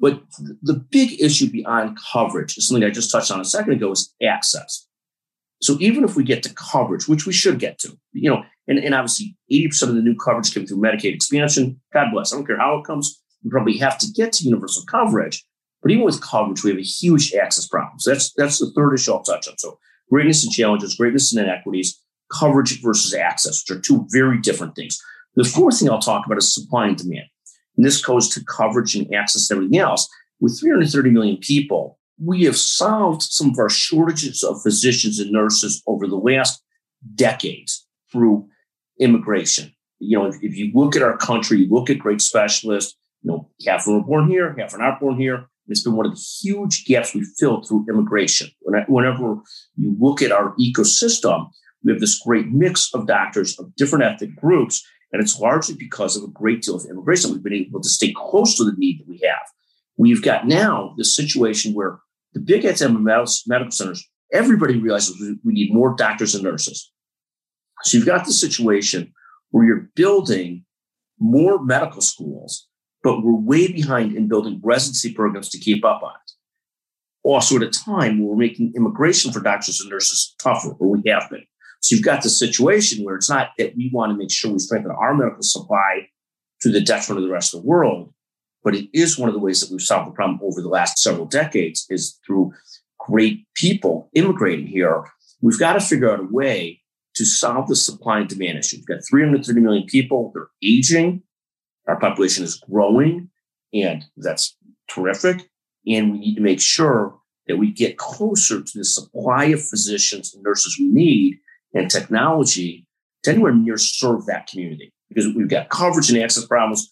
But 0.00 0.22
the 0.62 0.74
big 0.74 1.20
issue 1.20 1.50
beyond 1.50 1.98
coverage 2.12 2.56
is 2.56 2.68
something 2.68 2.84
I 2.84 2.90
just 2.90 3.10
touched 3.10 3.32
on 3.32 3.40
a 3.40 3.44
second 3.44 3.72
ago 3.72 3.90
is 3.90 4.14
access. 4.22 4.86
So 5.60 5.76
even 5.80 6.04
if 6.04 6.14
we 6.14 6.22
get 6.22 6.44
to 6.44 6.54
coverage, 6.54 7.08
which 7.08 7.26
we 7.26 7.32
should 7.32 7.58
get 7.58 7.80
to, 7.80 7.98
you 8.12 8.30
know, 8.30 8.44
and, 8.68 8.78
and 8.78 8.94
obviously 8.94 9.36
80% 9.50 9.88
of 9.88 9.94
the 9.96 10.02
new 10.02 10.14
coverage 10.14 10.54
came 10.54 10.64
through 10.64 10.78
Medicaid 10.78 11.14
expansion. 11.14 11.80
God 11.92 12.12
bless. 12.12 12.32
I 12.32 12.36
don't 12.36 12.46
care 12.46 12.58
how 12.58 12.78
it 12.78 12.84
comes. 12.84 13.20
We 13.42 13.50
probably 13.50 13.76
have 13.78 13.98
to 13.98 14.06
get 14.12 14.32
to 14.34 14.44
universal 14.44 14.84
coverage. 14.88 15.44
But 15.82 15.90
even 15.90 16.04
with 16.04 16.22
coverage, 16.22 16.62
we 16.62 16.70
have 16.70 16.78
a 16.78 16.82
huge 16.82 17.34
access 17.34 17.66
problem. 17.66 17.98
So 17.98 18.12
that's 18.12 18.32
that's 18.34 18.58
the 18.58 18.70
third 18.76 18.94
issue 18.94 19.12
I'll 19.12 19.22
touch 19.22 19.48
on. 19.48 19.58
So 19.58 19.78
greatness 20.10 20.44
and 20.44 20.52
challenges, 20.52 20.94
greatness 20.96 21.32
and 21.32 21.44
inequities, 21.44 22.00
coverage 22.32 22.80
versus 22.82 23.14
access, 23.14 23.62
which 23.62 23.76
are 23.76 23.80
two 23.80 24.06
very 24.10 24.40
different 24.40 24.74
things. 24.74 25.00
The 25.34 25.44
fourth 25.44 25.78
thing 25.78 25.90
I'll 25.90 26.00
talk 26.00 26.26
about 26.26 26.38
is 26.38 26.54
supply 26.54 26.88
and 26.88 26.96
demand. 26.96 27.26
And 27.76 27.86
this 27.86 28.04
goes 28.04 28.28
to 28.30 28.44
coverage 28.44 28.94
and 28.94 29.12
access 29.14 29.50
and 29.50 29.58
everything 29.58 29.78
else. 29.78 30.08
With 30.40 30.58
330 30.60 31.10
million 31.10 31.36
people, 31.38 31.98
we 32.20 32.44
have 32.44 32.56
solved 32.56 33.22
some 33.22 33.50
of 33.50 33.58
our 33.58 33.70
shortages 33.70 34.42
of 34.42 34.60
physicians 34.62 35.18
and 35.18 35.30
nurses 35.30 35.82
over 35.86 36.06
the 36.06 36.16
last 36.16 36.62
decades 37.14 37.86
through 38.10 38.48
immigration. 38.98 39.72
You 40.00 40.18
know, 40.18 40.26
if, 40.26 40.36
if 40.42 40.56
you 40.56 40.70
look 40.74 40.96
at 40.96 41.02
our 41.02 41.16
country, 41.16 41.58
you 41.60 41.68
look 41.70 41.90
at 41.90 41.98
great 41.98 42.20
specialists, 42.20 42.96
you 43.22 43.30
know, 43.30 43.50
half 43.66 43.80
of 43.80 43.86
them 43.86 43.96
are 44.02 44.06
born 44.06 44.28
here, 44.28 44.54
half 44.58 44.74
are 44.74 44.78
not 44.78 45.00
born 45.00 45.18
here. 45.18 45.46
It's 45.68 45.82
been 45.82 45.96
one 45.96 46.06
of 46.06 46.12
the 46.12 46.24
huge 46.40 46.86
gaps 46.86 47.14
we 47.14 47.24
filled 47.38 47.68
through 47.68 47.86
immigration. 47.90 48.48
Whenever 48.62 49.36
you 49.76 49.96
look 49.98 50.22
at 50.22 50.32
our 50.32 50.54
ecosystem, 50.56 51.50
we 51.84 51.92
have 51.92 52.00
this 52.00 52.18
great 52.18 52.48
mix 52.48 52.92
of 52.94 53.06
doctors 53.06 53.58
of 53.58 53.74
different 53.76 54.04
ethnic 54.04 54.36
groups, 54.36 54.84
and 55.12 55.22
it's 55.22 55.38
largely 55.38 55.74
because 55.74 56.16
of 56.16 56.24
a 56.24 56.32
great 56.32 56.62
deal 56.62 56.76
of 56.76 56.84
immigration. 56.90 57.32
We've 57.32 57.42
been 57.42 57.54
able 57.54 57.80
to 57.80 57.88
stay 57.88 58.12
close 58.14 58.56
to 58.56 58.64
the 58.64 58.74
need 58.76 59.00
that 59.00 59.08
we 59.08 59.20
have. 59.24 59.46
We've 59.96 60.22
got 60.22 60.46
now 60.46 60.94
this 60.96 61.14
situation 61.16 61.72
where 61.74 61.98
the 62.34 62.40
big 62.40 62.64
academic 62.64 63.02
medical 63.46 63.70
centers, 63.70 64.06
everybody 64.32 64.78
realizes 64.78 65.16
we 65.44 65.52
need 65.52 65.72
more 65.72 65.94
doctors 65.96 66.34
and 66.34 66.44
nurses. 66.44 66.92
So 67.82 67.96
you've 67.96 68.06
got 68.06 68.26
the 68.26 68.32
situation 68.32 69.12
where 69.50 69.64
you're 69.64 69.88
building 69.94 70.64
more 71.18 71.64
medical 71.64 72.00
schools, 72.00 72.68
but 73.02 73.22
we're 73.22 73.32
way 73.32 73.72
behind 73.72 74.16
in 74.16 74.28
building 74.28 74.60
residency 74.62 75.12
programs 75.12 75.48
to 75.50 75.58
keep 75.58 75.84
up 75.84 76.02
on 76.02 76.10
it. 76.10 76.32
Also, 77.24 77.56
at 77.56 77.62
a 77.62 77.70
time 77.70 78.18
where 78.18 78.28
we're 78.28 78.36
making 78.36 78.72
immigration 78.76 79.32
for 79.32 79.40
doctors 79.40 79.80
and 79.80 79.90
nurses 79.90 80.34
tougher, 80.40 80.70
or 80.78 80.88
we 80.88 81.02
have 81.10 81.28
been. 81.30 81.44
So 81.80 81.94
you've 81.94 82.04
got 82.04 82.22
the 82.22 82.30
situation 82.30 83.04
where 83.04 83.16
it's 83.16 83.30
not 83.30 83.50
that 83.58 83.76
we 83.76 83.90
want 83.92 84.10
to 84.10 84.16
make 84.16 84.30
sure 84.30 84.52
we 84.52 84.58
strengthen 84.58 84.90
our 84.90 85.14
medical 85.14 85.42
supply 85.42 86.08
to 86.60 86.70
the 86.70 86.80
detriment 86.80 87.22
of 87.22 87.28
the 87.28 87.32
rest 87.32 87.54
of 87.54 87.62
the 87.62 87.68
world, 87.68 88.12
but 88.64 88.74
it 88.74 88.88
is 88.92 89.18
one 89.18 89.28
of 89.28 89.34
the 89.34 89.40
ways 89.40 89.60
that 89.60 89.70
we've 89.70 89.80
solved 89.80 90.10
the 90.10 90.14
problem 90.14 90.40
over 90.42 90.60
the 90.60 90.68
last 90.68 90.98
several 90.98 91.26
decades 91.26 91.86
is 91.88 92.18
through 92.26 92.52
great 92.98 93.46
people 93.54 94.10
immigrating 94.14 94.66
here. 94.66 95.04
We've 95.40 95.58
got 95.58 95.74
to 95.74 95.80
figure 95.80 96.12
out 96.12 96.20
a 96.20 96.28
way 96.30 96.82
to 97.14 97.24
solve 97.24 97.68
the 97.68 97.76
supply 97.76 98.20
and 98.20 98.28
demand 98.28 98.58
issue. 98.58 98.78
We've 98.78 98.86
got 98.86 99.06
330 99.08 99.60
million 99.60 99.86
people. 99.86 100.32
They're 100.34 100.48
aging. 100.62 101.22
Our 101.86 101.98
population 101.98 102.44
is 102.44 102.56
growing, 102.70 103.30
and 103.72 104.04
that's 104.16 104.56
terrific. 104.88 105.48
And 105.86 106.12
we 106.12 106.18
need 106.18 106.34
to 106.34 106.42
make 106.42 106.60
sure 106.60 107.18
that 107.46 107.56
we 107.56 107.72
get 107.72 107.96
closer 107.96 108.62
to 108.62 108.78
the 108.78 108.84
supply 108.84 109.46
of 109.46 109.64
physicians 109.64 110.34
and 110.34 110.42
nurses 110.42 110.76
we 110.78 110.86
need 110.86 111.38
and 111.74 111.90
technology 111.90 112.86
to 113.22 113.30
anywhere 113.30 113.54
near 113.54 113.76
serve 113.76 114.26
that 114.26 114.46
community 114.46 114.92
because 115.08 115.26
we've 115.34 115.48
got 115.48 115.68
coverage 115.68 116.10
and 116.10 116.22
access 116.22 116.46
problems. 116.46 116.90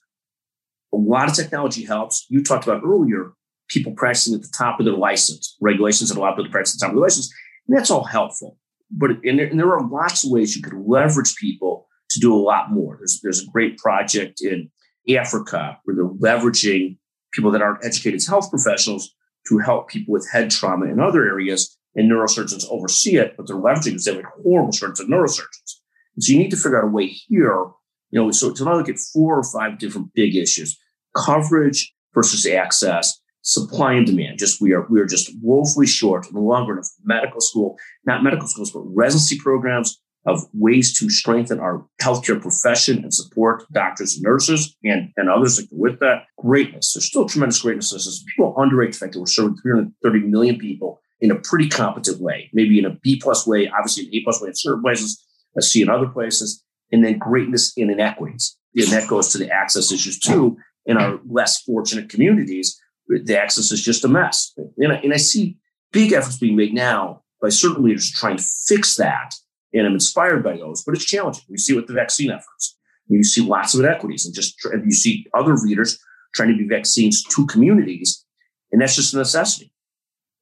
A 0.92 0.96
lot 0.96 1.28
of 1.28 1.34
technology 1.34 1.84
helps. 1.84 2.26
You 2.28 2.42
talked 2.42 2.66
about 2.66 2.82
earlier 2.84 3.32
people 3.68 3.92
practicing 3.92 4.34
at 4.34 4.42
the 4.42 4.52
top 4.56 4.78
of 4.78 4.86
their 4.86 4.94
license, 4.94 5.56
regulations 5.60 6.08
that 6.08 6.18
allow 6.18 6.30
people 6.30 6.44
to 6.44 6.50
practice 6.50 6.74
at 6.74 6.80
the 6.80 6.86
top 6.86 6.90
of 6.90 6.96
their 6.96 7.02
license. 7.02 7.32
And 7.68 7.76
that's 7.76 7.90
all 7.90 8.04
helpful. 8.04 8.58
But 8.90 9.10
and 9.24 9.38
there, 9.38 9.46
and 9.46 9.58
there 9.58 9.72
are 9.72 9.86
lots 9.86 10.24
of 10.24 10.30
ways 10.30 10.56
you 10.56 10.62
could 10.62 10.78
leverage 10.86 11.34
people 11.36 11.88
to 12.10 12.20
do 12.20 12.34
a 12.34 12.38
lot 12.38 12.70
more. 12.70 12.96
There's, 12.98 13.20
there's 13.22 13.42
a 13.42 13.50
great 13.50 13.78
project 13.78 14.40
in 14.40 14.70
Africa 15.16 15.78
where 15.84 15.96
they're 15.96 16.04
leveraging 16.04 16.98
people 17.32 17.50
that 17.50 17.62
aren't 17.62 17.84
educated 17.84 18.16
as 18.18 18.26
health 18.26 18.50
professionals 18.50 19.12
to 19.48 19.58
help 19.58 19.88
people 19.88 20.12
with 20.12 20.28
head 20.30 20.50
trauma 20.50 20.86
in 20.86 21.00
other 21.00 21.26
areas. 21.26 21.76
And 21.96 22.10
neurosurgeons 22.10 22.66
oversee 22.70 23.16
it, 23.16 23.34
but 23.36 23.46
they're 23.46 23.56
leveraging 23.56 23.92
because 23.92 24.04
they 24.04 24.14
have 24.14 24.24
horrible 24.42 24.72
shortage 24.72 25.00
of 25.00 25.08
neurosurgeons. 25.08 25.80
And 26.14 26.22
so 26.22 26.32
you 26.32 26.38
need 26.38 26.50
to 26.50 26.56
figure 26.56 26.78
out 26.78 26.84
a 26.84 26.92
way 26.92 27.06
here. 27.06 27.64
You 28.10 28.22
know, 28.22 28.30
so 28.30 28.52
to 28.52 28.64
now 28.64 28.76
look 28.76 28.88
at 28.88 28.98
four 28.98 29.38
or 29.38 29.42
five 29.42 29.78
different 29.78 30.12
big 30.14 30.36
issues: 30.36 30.78
coverage 31.16 31.92
versus 32.14 32.46
access, 32.46 33.18
supply 33.42 33.94
and 33.94 34.06
demand. 34.06 34.38
Just 34.38 34.60
we 34.60 34.72
are 34.72 34.86
we 34.88 35.00
are 35.00 35.06
just 35.06 35.32
woefully 35.40 35.86
short 35.86 36.26
in 36.26 36.34
the 36.34 36.40
long 36.40 36.68
run 36.68 36.82
medical 37.02 37.40
school, 37.40 37.76
not 38.04 38.22
medical 38.22 38.46
schools, 38.46 38.70
but 38.70 38.82
residency 38.86 39.38
programs 39.38 40.00
of 40.26 40.44
ways 40.52 40.98
to 40.98 41.08
strengthen 41.08 41.60
our 41.60 41.86
healthcare 42.02 42.40
profession 42.40 42.98
and 42.98 43.14
support 43.14 43.62
doctors 43.72 44.14
and 44.14 44.24
nurses 44.24 44.76
and, 44.82 45.12
and 45.16 45.30
others 45.30 45.56
that 45.56 45.70
go 45.70 45.76
with 45.76 46.00
that. 46.00 46.24
Greatness. 46.36 46.92
There's 46.92 47.04
still 47.04 47.28
tremendous 47.28 47.62
greatness 47.62 47.92
in 47.92 47.98
this. 47.98 48.24
People 48.34 48.54
underrate 48.58 48.92
the 48.92 48.98
fact 48.98 49.12
that 49.12 49.20
we're 49.20 49.26
serving 49.26 49.56
330 49.58 50.26
million 50.26 50.58
people 50.58 51.00
in 51.20 51.30
a 51.30 51.36
pretty 51.36 51.68
competent 51.68 52.20
way, 52.20 52.50
maybe 52.52 52.78
in 52.78 52.84
a 52.84 52.90
B 53.02 53.20
plus 53.22 53.46
way, 53.46 53.68
obviously 53.68 54.06
an 54.06 54.14
A 54.14 54.22
plus 54.22 54.40
way 54.40 54.48
in 54.48 54.54
certain 54.54 54.82
places, 54.82 55.24
a 55.56 55.62
C 55.62 55.82
in 55.82 55.88
other 55.88 56.08
places, 56.08 56.62
and 56.92 57.04
then 57.04 57.18
greatness 57.18 57.72
in 57.76 57.90
inequities. 57.90 58.56
And 58.76 58.88
that 58.88 59.08
goes 59.08 59.30
to 59.30 59.38
the 59.38 59.50
access 59.50 59.90
issues 59.90 60.18
too. 60.18 60.58
In 60.84 60.98
our 60.98 61.18
less 61.28 61.62
fortunate 61.62 62.08
communities, 62.08 62.80
the 63.08 63.40
access 63.40 63.72
is 63.72 63.82
just 63.82 64.04
a 64.04 64.08
mess. 64.08 64.52
And 64.76 64.92
I, 64.92 64.96
and 64.96 65.12
I 65.12 65.16
see 65.16 65.58
big 65.92 66.12
efforts 66.12 66.36
being 66.36 66.54
made 66.54 66.74
now 66.74 67.22
by 67.40 67.48
certain 67.48 67.82
leaders 67.82 68.10
trying 68.10 68.36
to 68.36 68.44
fix 68.66 68.96
that 68.96 69.34
and 69.72 69.86
I'm 69.86 69.94
inspired 69.94 70.42
by 70.42 70.56
those, 70.56 70.82
but 70.82 70.94
it's 70.94 71.04
challenging. 71.04 71.44
We 71.48 71.58
see 71.58 71.74
it 71.74 71.76
with 71.76 71.86
the 71.86 71.92
vaccine 71.92 72.30
efforts. 72.30 72.76
You 73.08 73.22
see 73.22 73.42
lots 73.42 73.74
of 73.74 73.80
inequities, 73.80 74.26
and 74.26 74.34
just 74.34 74.56
you 74.64 74.90
see 74.90 75.26
other 75.34 75.54
leaders 75.54 75.98
trying 76.34 76.48
to 76.48 76.56
be 76.56 76.66
vaccines 76.66 77.22
to 77.22 77.46
communities, 77.46 78.24
and 78.72 78.80
that's 78.80 78.96
just 78.96 79.14
a 79.14 79.18
necessity. 79.18 79.72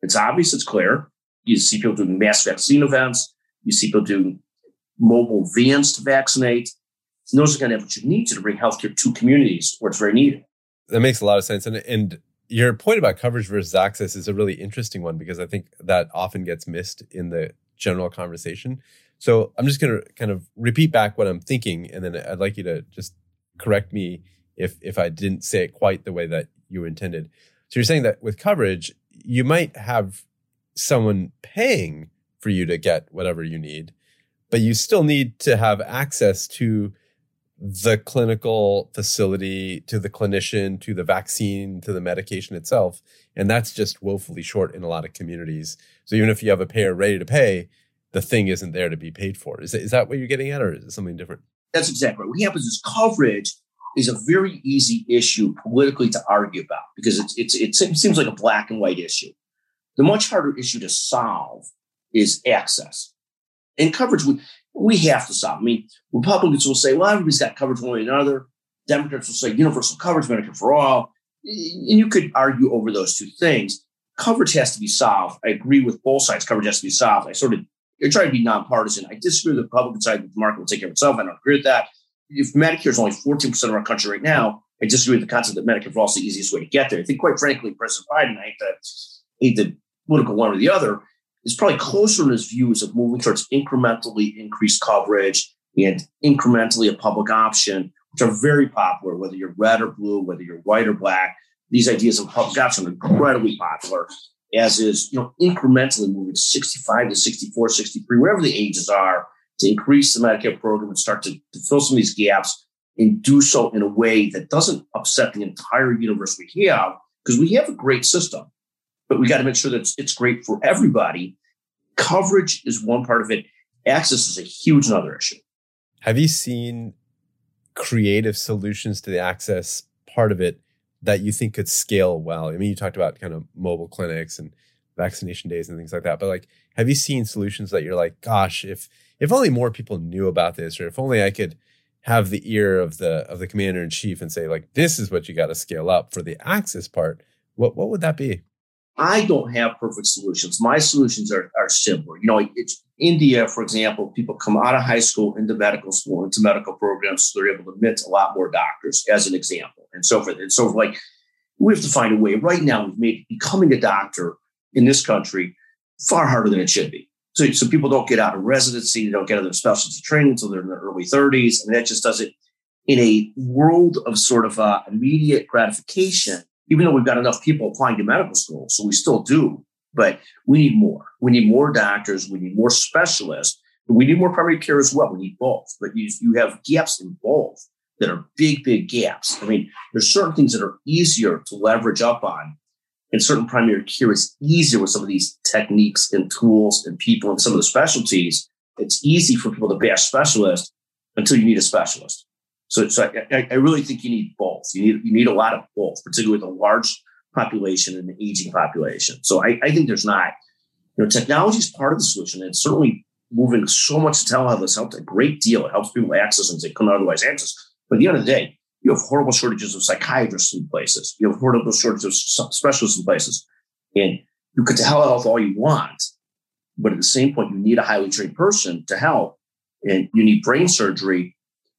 It's 0.04 0.16
obvious, 0.16 0.54
it's 0.54 0.64
clear. 0.64 1.08
You 1.44 1.58
see 1.58 1.78
people 1.78 1.94
doing 1.94 2.18
mass 2.18 2.44
vaccine 2.44 2.82
events. 2.82 3.34
You 3.62 3.72
see 3.72 3.88
people 3.88 4.02
doing 4.02 4.40
mobile 4.98 5.48
vans 5.56 5.92
to 5.94 6.02
vaccinate. 6.02 6.70
And 7.32 7.40
those 7.40 7.56
are 7.56 7.58
going 7.58 7.70
to 7.70 7.76
have 7.76 7.84
what 7.84 7.96
you 7.96 8.08
need 8.08 8.26
to, 8.26 8.34
to 8.36 8.40
bring 8.40 8.58
healthcare 8.58 8.94
to 8.94 9.12
communities 9.12 9.76
where 9.80 9.90
it's 9.90 9.98
very 9.98 10.12
needed. 10.12 10.44
That 10.88 11.00
makes 11.00 11.20
a 11.20 11.24
lot 11.24 11.38
of 11.38 11.44
sense, 11.44 11.64
and 11.64 11.76
and 11.76 12.20
your 12.48 12.74
point 12.74 12.98
about 12.98 13.16
coverage 13.16 13.48
versus 13.48 13.74
access 13.74 14.14
is 14.14 14.28
a 14.28 14.34
really 14.34 14.52
interesting 14.52 15.02
one 15.02 15.16
because 15.16 15.40
I 15.40 15.46
think 15.46 15.68
that 15.80 16.08
often 16.12 16.44
gets 16.44 16.66
missed 16.66 17.02
in 17.10 17.30
the 17.30 17.52
general 17.76 18.10
conversation. 18.10 18.82
So 19.18 19.52
I'm 19.56 19.66
just 19.66 19.80
going 19.80 19.98
to 19.98 20.12
kind 20.12 20.30
of 20.30 20.46
repeat 20.54 20.92
back 20.92 21.16
what 21.16 21.26
I'm 21.26 21.40
thinking, 21.40 21.90
and 21.90 22.04
then 22.04 22.16
I'd 22.16 22.38
like 22.38 22.58
you 22.58 22.64
to 22.64 22.82
just 22.90 23.14
correct 23.58 23.94
me 23.94 24.22
if 24.56 24.76
if 24.82 24.98
I 24.98 25.08
didn't 25.08 25.42
say 25.42 25.64
it 25.64 25.72
quite 25.72 26.04
the 26.04 26.12
way 26.12 26.26
that 26.26 26.48
you 26.68 26.84
intended. 26.84 27.30
So 27.68 27.80
you're 27.80 27.84
saying 27.84 28.02
that 28.02 28.22
with 28.22 28.36
coverage, 28.36 28.92
you 29.24 29.42
might 29.42 29.76
have 29.76 30.24
someone 30.76 31.32
paying 31.42 32.10
for 32.38 32.50
you 32.50 32.66
to 32.66 32.76
get 32.76 33.08
whatever 33.10 33.42
you 33.42 33.58
need, 33.58 33.92
but 34.50 34.60
you 34.60 34.74
still 34.74 35.02
need 35.02 35.38
to 35.40 35.56
have 35.56 35.80
access 35.80 36.46
to 36.46 36.92
the 37.58 37.96
clinical 37.96 38.90
facility, 38.92 39.80
to 39.82 39.98
the 39.98 40.10
clinician, 40.10 40.80
to 40.80 40.92
the 40.92 41.04
vaccine, 41.04 41.80
to 41.80 41.92
the 41.92 42.00
medication 42.00 42.54
itself. 42.54 43.00
And 43.34 43.48
that's 43.48 43.72
just 43.72 44.02
woefully 44.02 44.42
short 44.42 44.74
in 44.74 44.82
a 44.82 44.88
lot 44.88 45.04
of 45.04 45.14
communities. 45.14 45.76
So 46.04 46.16
even 46.16 46.28
if 46.28 46.42
you 46.42 46.50
have 46.50 46.60
a 46.60 46.66
payer 46.66 46.94
ready 46.94 47.18
to 47.18 47.24
pay, 47.24 47.68
the 48.12 48.20
thing 48.20 48.48
isn't 48.48 48.72
there 48.72 48.88
to 48.88 48.96
be 48.96 49.10
paid 49.10 49.38
for. 49.38 49.60
Is, 49.60 49.72
is 49.72 49.92
that 49.92 50.08
what 50.08 50.18
you're 50.18 50.26
getting 50.26 50.50
at, 50.50 50.62
or 50.62 50.74
is 50.74 50.84
it 50.84 50.90
something 50.92 51.16
different? 51.16 51.42
That's 51.72 51.88
exactly 51.88 52.22
right. 52.22 52.28
What 52.28 52.40
happens 52.42 52.64
is 52.64 52.82
coverage 52.84 53.54
is 53.96 54.08
a 54.08 54.18
very 54.26 54.60
easy 54.64 55.04
issue 55.08 55.54
politically 55.62 56.08
to 56.10 56.22
argue 56.28 56.62
about 56.62 56.82
because 56.96 57.18
it's, 57.18 57.34
it's, 57.36 57.54
it 57.54 57.96
seems 57.96 58.18
like 58.18 58.26
a 58.26 58.32
black 58.32 58.70
and 58.70 58.80
white 58.80 58.98
issue. 58.98 59.30
The 59.96 60.02
much 60.02 60.30
harder 60.30 60.56
issue 60.56 60.80
to 60.80 60.88
solve 60.88 61.64
is 62.12 62.40
access. 62.46 63.12
And 63.78 63.92
coverage, 63.92 64.24
we, 64.24 64.40
we 64.74 64.96
have 64.98 65.26
to 65.28 65.34
solve. 65.34 65.58
I 65.60 65.62
mean, 65.62 65.88
Republicans 66.12 66.66
will 66.66 66.74
say, 66.74 66.94
well, 66.94 67.10
everybody's 67.10 67.38
got 67.38 67.56
coverage 67.56 67.80
one 67.80 67.92
way 67.92 67.98
or 68.00 68.02
another. 68.02 68.46
Democrats 68.86 69.28
will 69.28 69.34
say 69.34 69.50
universal 69.50 69.96
coverage, 69.96 70.26
Medicare 70.26 70.56
for 70.56 70.74
all. 70.74 71.12
And 71.44 71.98
you 71.98 72.08
could 72.08 72.30
argue 72.34 72.72
over 72.72 72.90
those 72.90 73.16
two 73.16 73.28
things. 73.38 73.84
Coverage 74.16 74.52
has 74.54 74.74
to 74.74 74.80
be 74.80 74.86
solved. 74.86 75.38
I 75.44 75.50
agree 75.50 75.80
with 75.80 76.02
both 76.02 76.22
sides. 76.22 76.44
Coverage 76.44 76.66
has 76.66 76.80
to 76.80 76.86
be 76.86 76.90
solved. 76.90 77.28
I 77.28 77.32
sort 77.32 77.54
of 77.54 77.60
you're 77.98 78.10
trying 78.10 78.26
to 78.26 78.32
be 78.32 78.42
nonpartisan. 78.42 79.06
I 79.10 79.18
disagree 79.20 79.54
with 79.54 79.58
the 79.58 79.62
Republican 79.64 80.00
side 80.00 80.22
that 80.22 80.34
the 80.34 80.40
market 80.40 80.58
will 80.58 80.66
take 80.66 80.80
care 80.80 80.88
of 80.88 80.92
itself. 80.92 81.16
I 81.16 81.22
don't 81.22 81.36
agree 81.36 81.56
with 81.56 81.64
that. 81.64 81.88
If 82.30 82.54
Medicare 82.54 82.88
is 82.88 82.98
only 82.98 83.12
14% 83.12 83.62
of 83.64 83.74
our 83.74 83.82
country 83.82 84.10
right 84.10 84.22
now, 84.22 84.62
I 84.82 84.86
disagree 84.86 85.16
with 85.16 85.28
the 85.28 85.32
concept 85.32 85.56
that 85.56 85.66
Medicare 85.66 85.92
for 85.92 86.00
all 86.00 86.06
is 86.06 86.14
the 86.14 86.22
easiest 86.22 86.52
way 86.52 86.60
to 86.60 86.66
get 86.66 86.90
there. 86.90 87.00
I 87.00 87.04
think, 87.04 87.20
quite 87.20 87.38
frankly, 87.38 87.72
President 87.72 88.06
Biden, 88.10 88.38
I 88.38 88.54
hate 89.40 89.56
to, 89.56 89.76
political 90.06 90.34
one 90.34 90.50
or 90.50 90.58
the 90.58 90.68
other, 90.70 91.00
is 91.44 91.54
probably 91.54 91.78
closer 91.78 92.24
in 92.24 92.30
his 92.30 92.48
views 92.48 92.82
of 92.82 92.94
moving 92.94 93.20
towards 93.20 93.46
incrementally 93.48 94.36
increased 94.36 94.82
coverage 94.82 95.54
and 95.76 96.02
incrementally 96.24 96.90
a 96.90 96.96
public 96.96 97.30
option, 97.30 97.92
which 98.12 98.22
are 98.22 98.34
very 98.42 98.68
popular, 98.68 99.16
whether 99.16 99.34
you're 99.34 99.54
red 99.56 99.80
or 99.80 99.92
blue, 99.92 100.20
whether 100.22 100.42
you're 100.42 100.58
white 100.58 100.88
or 100.88 100.92
black. 100.92 101.36
These 101.70 101.88
ideas 101.88 102.18
of 102.18 102.28
public 102.28 102.58
option 102.58 102.86
are 102.86 102.90
incredibly 102.90 103.56
popular 103.56 104.06
as 104.54 104.78
is, 104.78 105.10
you 105.12 105.18
know, 105.18 105.34
incrementally 105.40 106.12
moving 106.12 106.34
65 106.34 107.08
to 107.08 107.16
64, 107.16 107.68
63, 107.68 108.18
wherever 108.18 108.40
the 108.40 108.54
ages 108.54 108.88
are, 108.88 109.26
to 109.60 109.68
increase 109.68 110.14
the 110.14 110.26
Medicare 110.26 110.58
program 110.58 110.88
and 110.88 110.98
start 110.98 111.22
to, 111.22 111.32
to 111.32 111.60
fill 111.68 111.80
some 111.80 111.94
of 111.94 111.98
these 111.98 112.14
gaps 112.14 112.66
and 112.96 113.22
do 113.22 113.40
so 113.40 113.70
in 113.70 113.82
a 113.82 113.88
way 113.88 114.30
that 114.30 114.50
doesn't 114.50 114.86
upset 114.94 115.32
the 115.32 115.42
entire 115.42 115.92
universe 115.92 116.38
we 116.38 116.66
have, 116.66 116.92
because 117.24 117.38
we 117.38 117.52
have 117.54 117.68
a 117.68 117.74
great 117.74 118.04
system, 118.04 118.46
but 119.08 119.18
we 119.18 119.26
got 119.26 119.38
to 119.38 119.44
make 119.44 119.56
sure 119.56 119.70
that 119.70 119.80
it's, 119.80 119.94
it's 119.98 120.14
great 120.14 120.44
for 120.44 120.60
everybody. 120.62 121.36
Coverage 121.96 122.62
is 122.64 122.84
one 122.84 123.04
part 123.04 123.22
of 123.22 123.30
it. 123.30 123.46
Access 123.86 124.28
is 124.28 124.38
a 124.38 124.42
huge 124.42 124.86
another 124.86 125.16
issue. 125.16 125.36
Have 126.00 126.18
you 126.18 126.28
seen 126.28 126.94
creative 127.74 128.36
solutions 128.36 129.00
to 129.00 129.10
the 129.10 129.18
access 129.18 129.84
part 130.06 130.30
of 130.30 130.40
it 130.40 130.60
that 131.02 131.20
you 131.20 131.32
think 131.32 131.54
could 131.54 131.68
scale 131.68 132.20
well? 132.20 132.48
I 132.48 132.52
mean, 132.52 132.70
you 132.70 132.76
talked 132.76 132.96
about 132.96 133.20
kind 133.20 133.34
of 133.34 133.44
mobile 133.54 133.88
clinics 133.88 134.38
and 134.38 134.54
vaccination 134.96 135.50
days 135.50 135.68
and 135.68 135.78
things 135.78 135.92
like 135.92 136.02
that, 136.04 136.18
but 136.18 136.28
like, 136.28 136.48
have 136.76 136.88
you 136.88 136.94
seen 136.94 137.24
solutions 137.24 137.70
that 137.70 137.82
you're 137.82 137.94
like, 137.94 138.20
gosh, 138.20 138.64
if 138.64 138.88
if 139.20 139.32
only 139.32 139.50
more 139.50 139.70
people 139.70 139.98
knew 139.98 140.26
about 140.26 140.56
this, 140.56 140.80
or 140.80 140.86
if 140.86 140.98
only 140.98 141.22
I 141.22 141.30
could 141.30 141.56
have 142.02 142.30
the 142.30 142.42
ear 142.52 142.78
of 142.78 142.98
the 142.98 143.26
of 143.30 143.38
the 143.38 143.46
commander 143.46 143.82
in 143.82 143.90
chief 143.90 144.20
and 144.20 144.30
say, 144.30 144.48
like, 144.48 144.74
this 144.74 144.98
is 144.98 145.10
what 145.10 145.28
you 145.28 145.34
got 145.34 145.46
to 145.46 145.54
scale 145.54 145.88
up 145.88 146.12
for 146.12 146.22
the 146.22 146.36
access 146.46 146.88
part. 146.88 147.22
What 147.54 147.76
what 147.76 147.88
would 147.90 148.00
that 148.02 148.16
be? 148.16 148.42
I 148.96 149.24
don't 149.24 149.52
have 149.54 149.78
perfect 149.80 150.06
solutions. 150.06 150.60
My 150.60 150.78
solutions 150.78 151.32
are, 151.32 151.50
are 151.58 151.68
simpler. 151.68 152.16
You 152.18 152.26
know, 152.26 152.48
it's 152.54 152.84
India, 152.98 153.48
for 153.48 153.62
example, 153.62 154.12
people 154.14 154.36
come 154.36 154.56
out 154.56 154.76
of 154.76 154.82
high 154.82 155.00
school 155.00 155.34
into 155.36 155.54
medical 155.54 155.90
school, 155.90 156.22
into 156.24 156.40
medical 156.40 156.74
programs, 156.74 157.24
so 157.24 157.40
they're 157.40 157.52
able 157.52 157.64
to 157.64 157.70
admit 157.70 158.02
a 158.06 158.10
lot 158.10 158.36
more 158.36 158.50
doctors, 158.50 159.04
as 159.10 159.26
an 159.26 159.34
example, 159.34 159.88
and 159.92 160.06
so 160.06 160.22
forth. 160.22 160.38
And 160.38 160.52
so, 160.52 160.66
like, 160.66 160.96
we 161.58 161.74
have 161.74 161.82
to 161.82 161.88
find 161.88 162.14
a 162.14 162.16
way. 162.16 162.36
Right 162.36 162.62
now, 162.62 162.86
we've 162.86 162.98
made 162.98 163.26
becoming 163.28 163.72
a 163.72 163.80
doctor 163.80 164.36
in 164.74 164.84
this 164.84 165.04
country 165.04 165.56
far 166.08 166.26
harder 166.26 166.50
than 166.50 166.60
it 166.60 166.70
should 166.70 166.90
be. 166.90 167.08
So, 167.34 167.50
so 167.50 167.68
people 167.68 167.90
don't 167.90 168.08
get 168.08 168.18
out 168.18 168.36
of 168.36 168.42
residency, 168.42 169.06
they 169.06 169.10
don't 169.10 169.26
get 169.26 169.38
out 169.38 169.46
of 169.46 169.56
specialty 169.56 170.00
training 170.02 170.32
until 170.32 170.50
they're 170.50 170.60
in 170.60 170.68
their 170.68 170.78
early 170.78 171.04
30s, 171.04 171.64
and 171.64 171.74
that 171.74 171.86
just 171.86 172.02
does 172.02 172.20
it 172.20 172.32
in 172.86 172.98
a 172.98 173.32
world 173.36 173.98
of 174.06 174.18
sort 174.18 174.44
of 174.44 174.58
uh, 174.58 174.82
immediate 174.88 175.46
gratification 175.46 176.44
even 176.68 176.84
though 176.84 176.92
we've 176.92 177.04
got 177.04 177.18
enough 177.18 177.42
people 177.42 177.68
applying 177.68 177.96
to 177.98 178.04
medical 178.04 178.34
school, 178.34 178.66
so 178.68 178.86
we 178.86 178.92
still 178.92 179.22
do, 179.22 179.64
but 179.92 180.20
we 180.46 180.58
need 180.58 180.76
more. 180.76 181.04
We 181.20 181.30
need 181.32 181.48
more 181.48 181.72
doctors. 181.72 182.28
We 182.28 182.38
need 182.38 182.56
more 182.56 182.70
specialists. 182.70 183.60
We 183.86 184.06
need 184.06 184.18
more 184.18 184.32
primary 184.32 184.58
care 184.58 184.78
as 184.78 184.94
well. 184.94 185.12
We 185.12 185.20
need 185.20 185.38
both, 185.38 185.66
but 185.80 185.90
you, 185.94 186.10
you 186.20 186.34
have 186.34 186.62
gaps 186.64 187.00
in 187.00 187.16
both 187.22 187.68
that 188.00 188.08
are 188.08 188.24
big, 188.36 188.64
big 188.64 188.88
gaps. 188.88 189.38
I 189.42 189.46
mean, 189.46 189.70
there's 189.92 190.12
certain 190.12 190.32
things 190.32 190.52
that 190.52 190.64
are 190.64 190.78
easier 190.86 191.42
to 191.46 191.54
leverage 191.54 192.00
up 192.00 192.24
on, 192.24 192.56
and 193.14 193.22
certain 193.22 193.46
primary 193.46 193.84
care 193.84 194.10
is 194.10 194.36
easier 194.42 194.80
with 194.80 194.90
some 194.90 195.02
of 195.02 195.06
these 195.06 195.38
techniques 195.48 196.12
and 196.12 196.28
tools 196.32 196.84
and 196.84 196.98
people 196.98 197.30
and 197.30 197.40
some 197.40 197.52
of 197.52 197.56
the 197.56 197.62
specialties. 197.62 198.50
It's 198.76 199.04
easy 199.04 199.36
for 199.36 199.50
people 199.50 199.68
to 199.68 199.76
bash 199.76 200.02
specialists 200.02 200.72
until 201.14 201.38
you 201.38 201.44
need 201.44 201.56
a 201.56 201.62
specialist. 201.62 202.26
So, 202.66 202.88
so 202.88 203.12
I, 203.30 203.46
I, 203.52 203.54
really 203.54 203.82
think 203.82 204.02
you 204.02 204.10
need 204.10 204.34
both. 204.36 204.64
You 204.74 204.82
need 204.82 205.04
you 205.04 205.12
need 205.12 205.28
a 205.28 205.32
lot 205.32 205.54
of 205.54 205.60
both, 205.76 206.02
particularly 206.02 206.42
with 206.42 206.50
a 206.50 206.52
large 206.52 207.00
population 207.36 207.96
and 207.96 208.10
an 208.10 208.16
aging 208.20 208.50
population. 208.50 209.22
So 209.22 209.44
I, 209.44 209.60
I 209.62 209.70
think 209.70 209.86
there's 209.86 210.04
not, 210.04 210.32
you 210.98 211.04
know, 211.04 211.08
technology 211.08 211.58
is 211.58 211.70
part 211.70 211.92
of 211.92 212.00
the 212.00 212.04
solution. 212.04 212.42
And 212.42 212.56
certainly 212.56 213.06
moving 213.30 213.68
so 213.68 214.00
much 214.00 214.24
to 214.24 214.34
telehealth 214.34 214.60
has 214.60 214.74
helped 214.74 214.94
a 214.94 215.00
great 215.00 215.40
deal. 215.40 215.66
It 215.66 215.70
helps 215.70 215.92
people 215.92 216.16
access 216.16 216.50
things 216.50 216.62
they 216.62 216.70
couldn't 216.70 216.92
otherwise 216.92 217.22
access. 217.22 217.54
But 217.88 217.96
at 217.96 217.98
the 218.00 218.08
end 218.08 218.16
of 218.16 218.26
the 218.26 218.32
day, 218.32 218.58
you 218.84 218.92
have 218.92 219.00
horrible 219.00 219.32
shortages 219.32 219.74
of 219.74 219.82
psychiatrists 219.82 220.54
in 220.54 220.68
places. 220.68 221.16
You 221.18 221.30
have 221.30 221.40
horrible 221.40 221.72
shortages 221.72 222.38
of 222.38 222.54
specialists 222.54 222.98
in 222.98 223.04
places. 223.04 223.46
And 223.96 224.18
you 224.56 224.62
could 224.62 224.76
telehealth 224.76 225.24
all 225.24 225.40
you 225.40 225.54
want, 225.58 226.00
but 226.76 226.92
at 226.92 226.98
the 226.98 227.04
same 227.04 227.34
point, 227.34 227.52
you 227.52 227.58
need 227.58 227.78
a 227.78 227.82
highly 227.82 228.10
trained 228.10 228.36
person 228.36 228.84
to 228.86 228.96
help. 228.96 229.38
And 229.84 230.08
you 230.14 230.22
need 230.22 230.42
brain 230.42 230.68
surgery. 230.68 231.34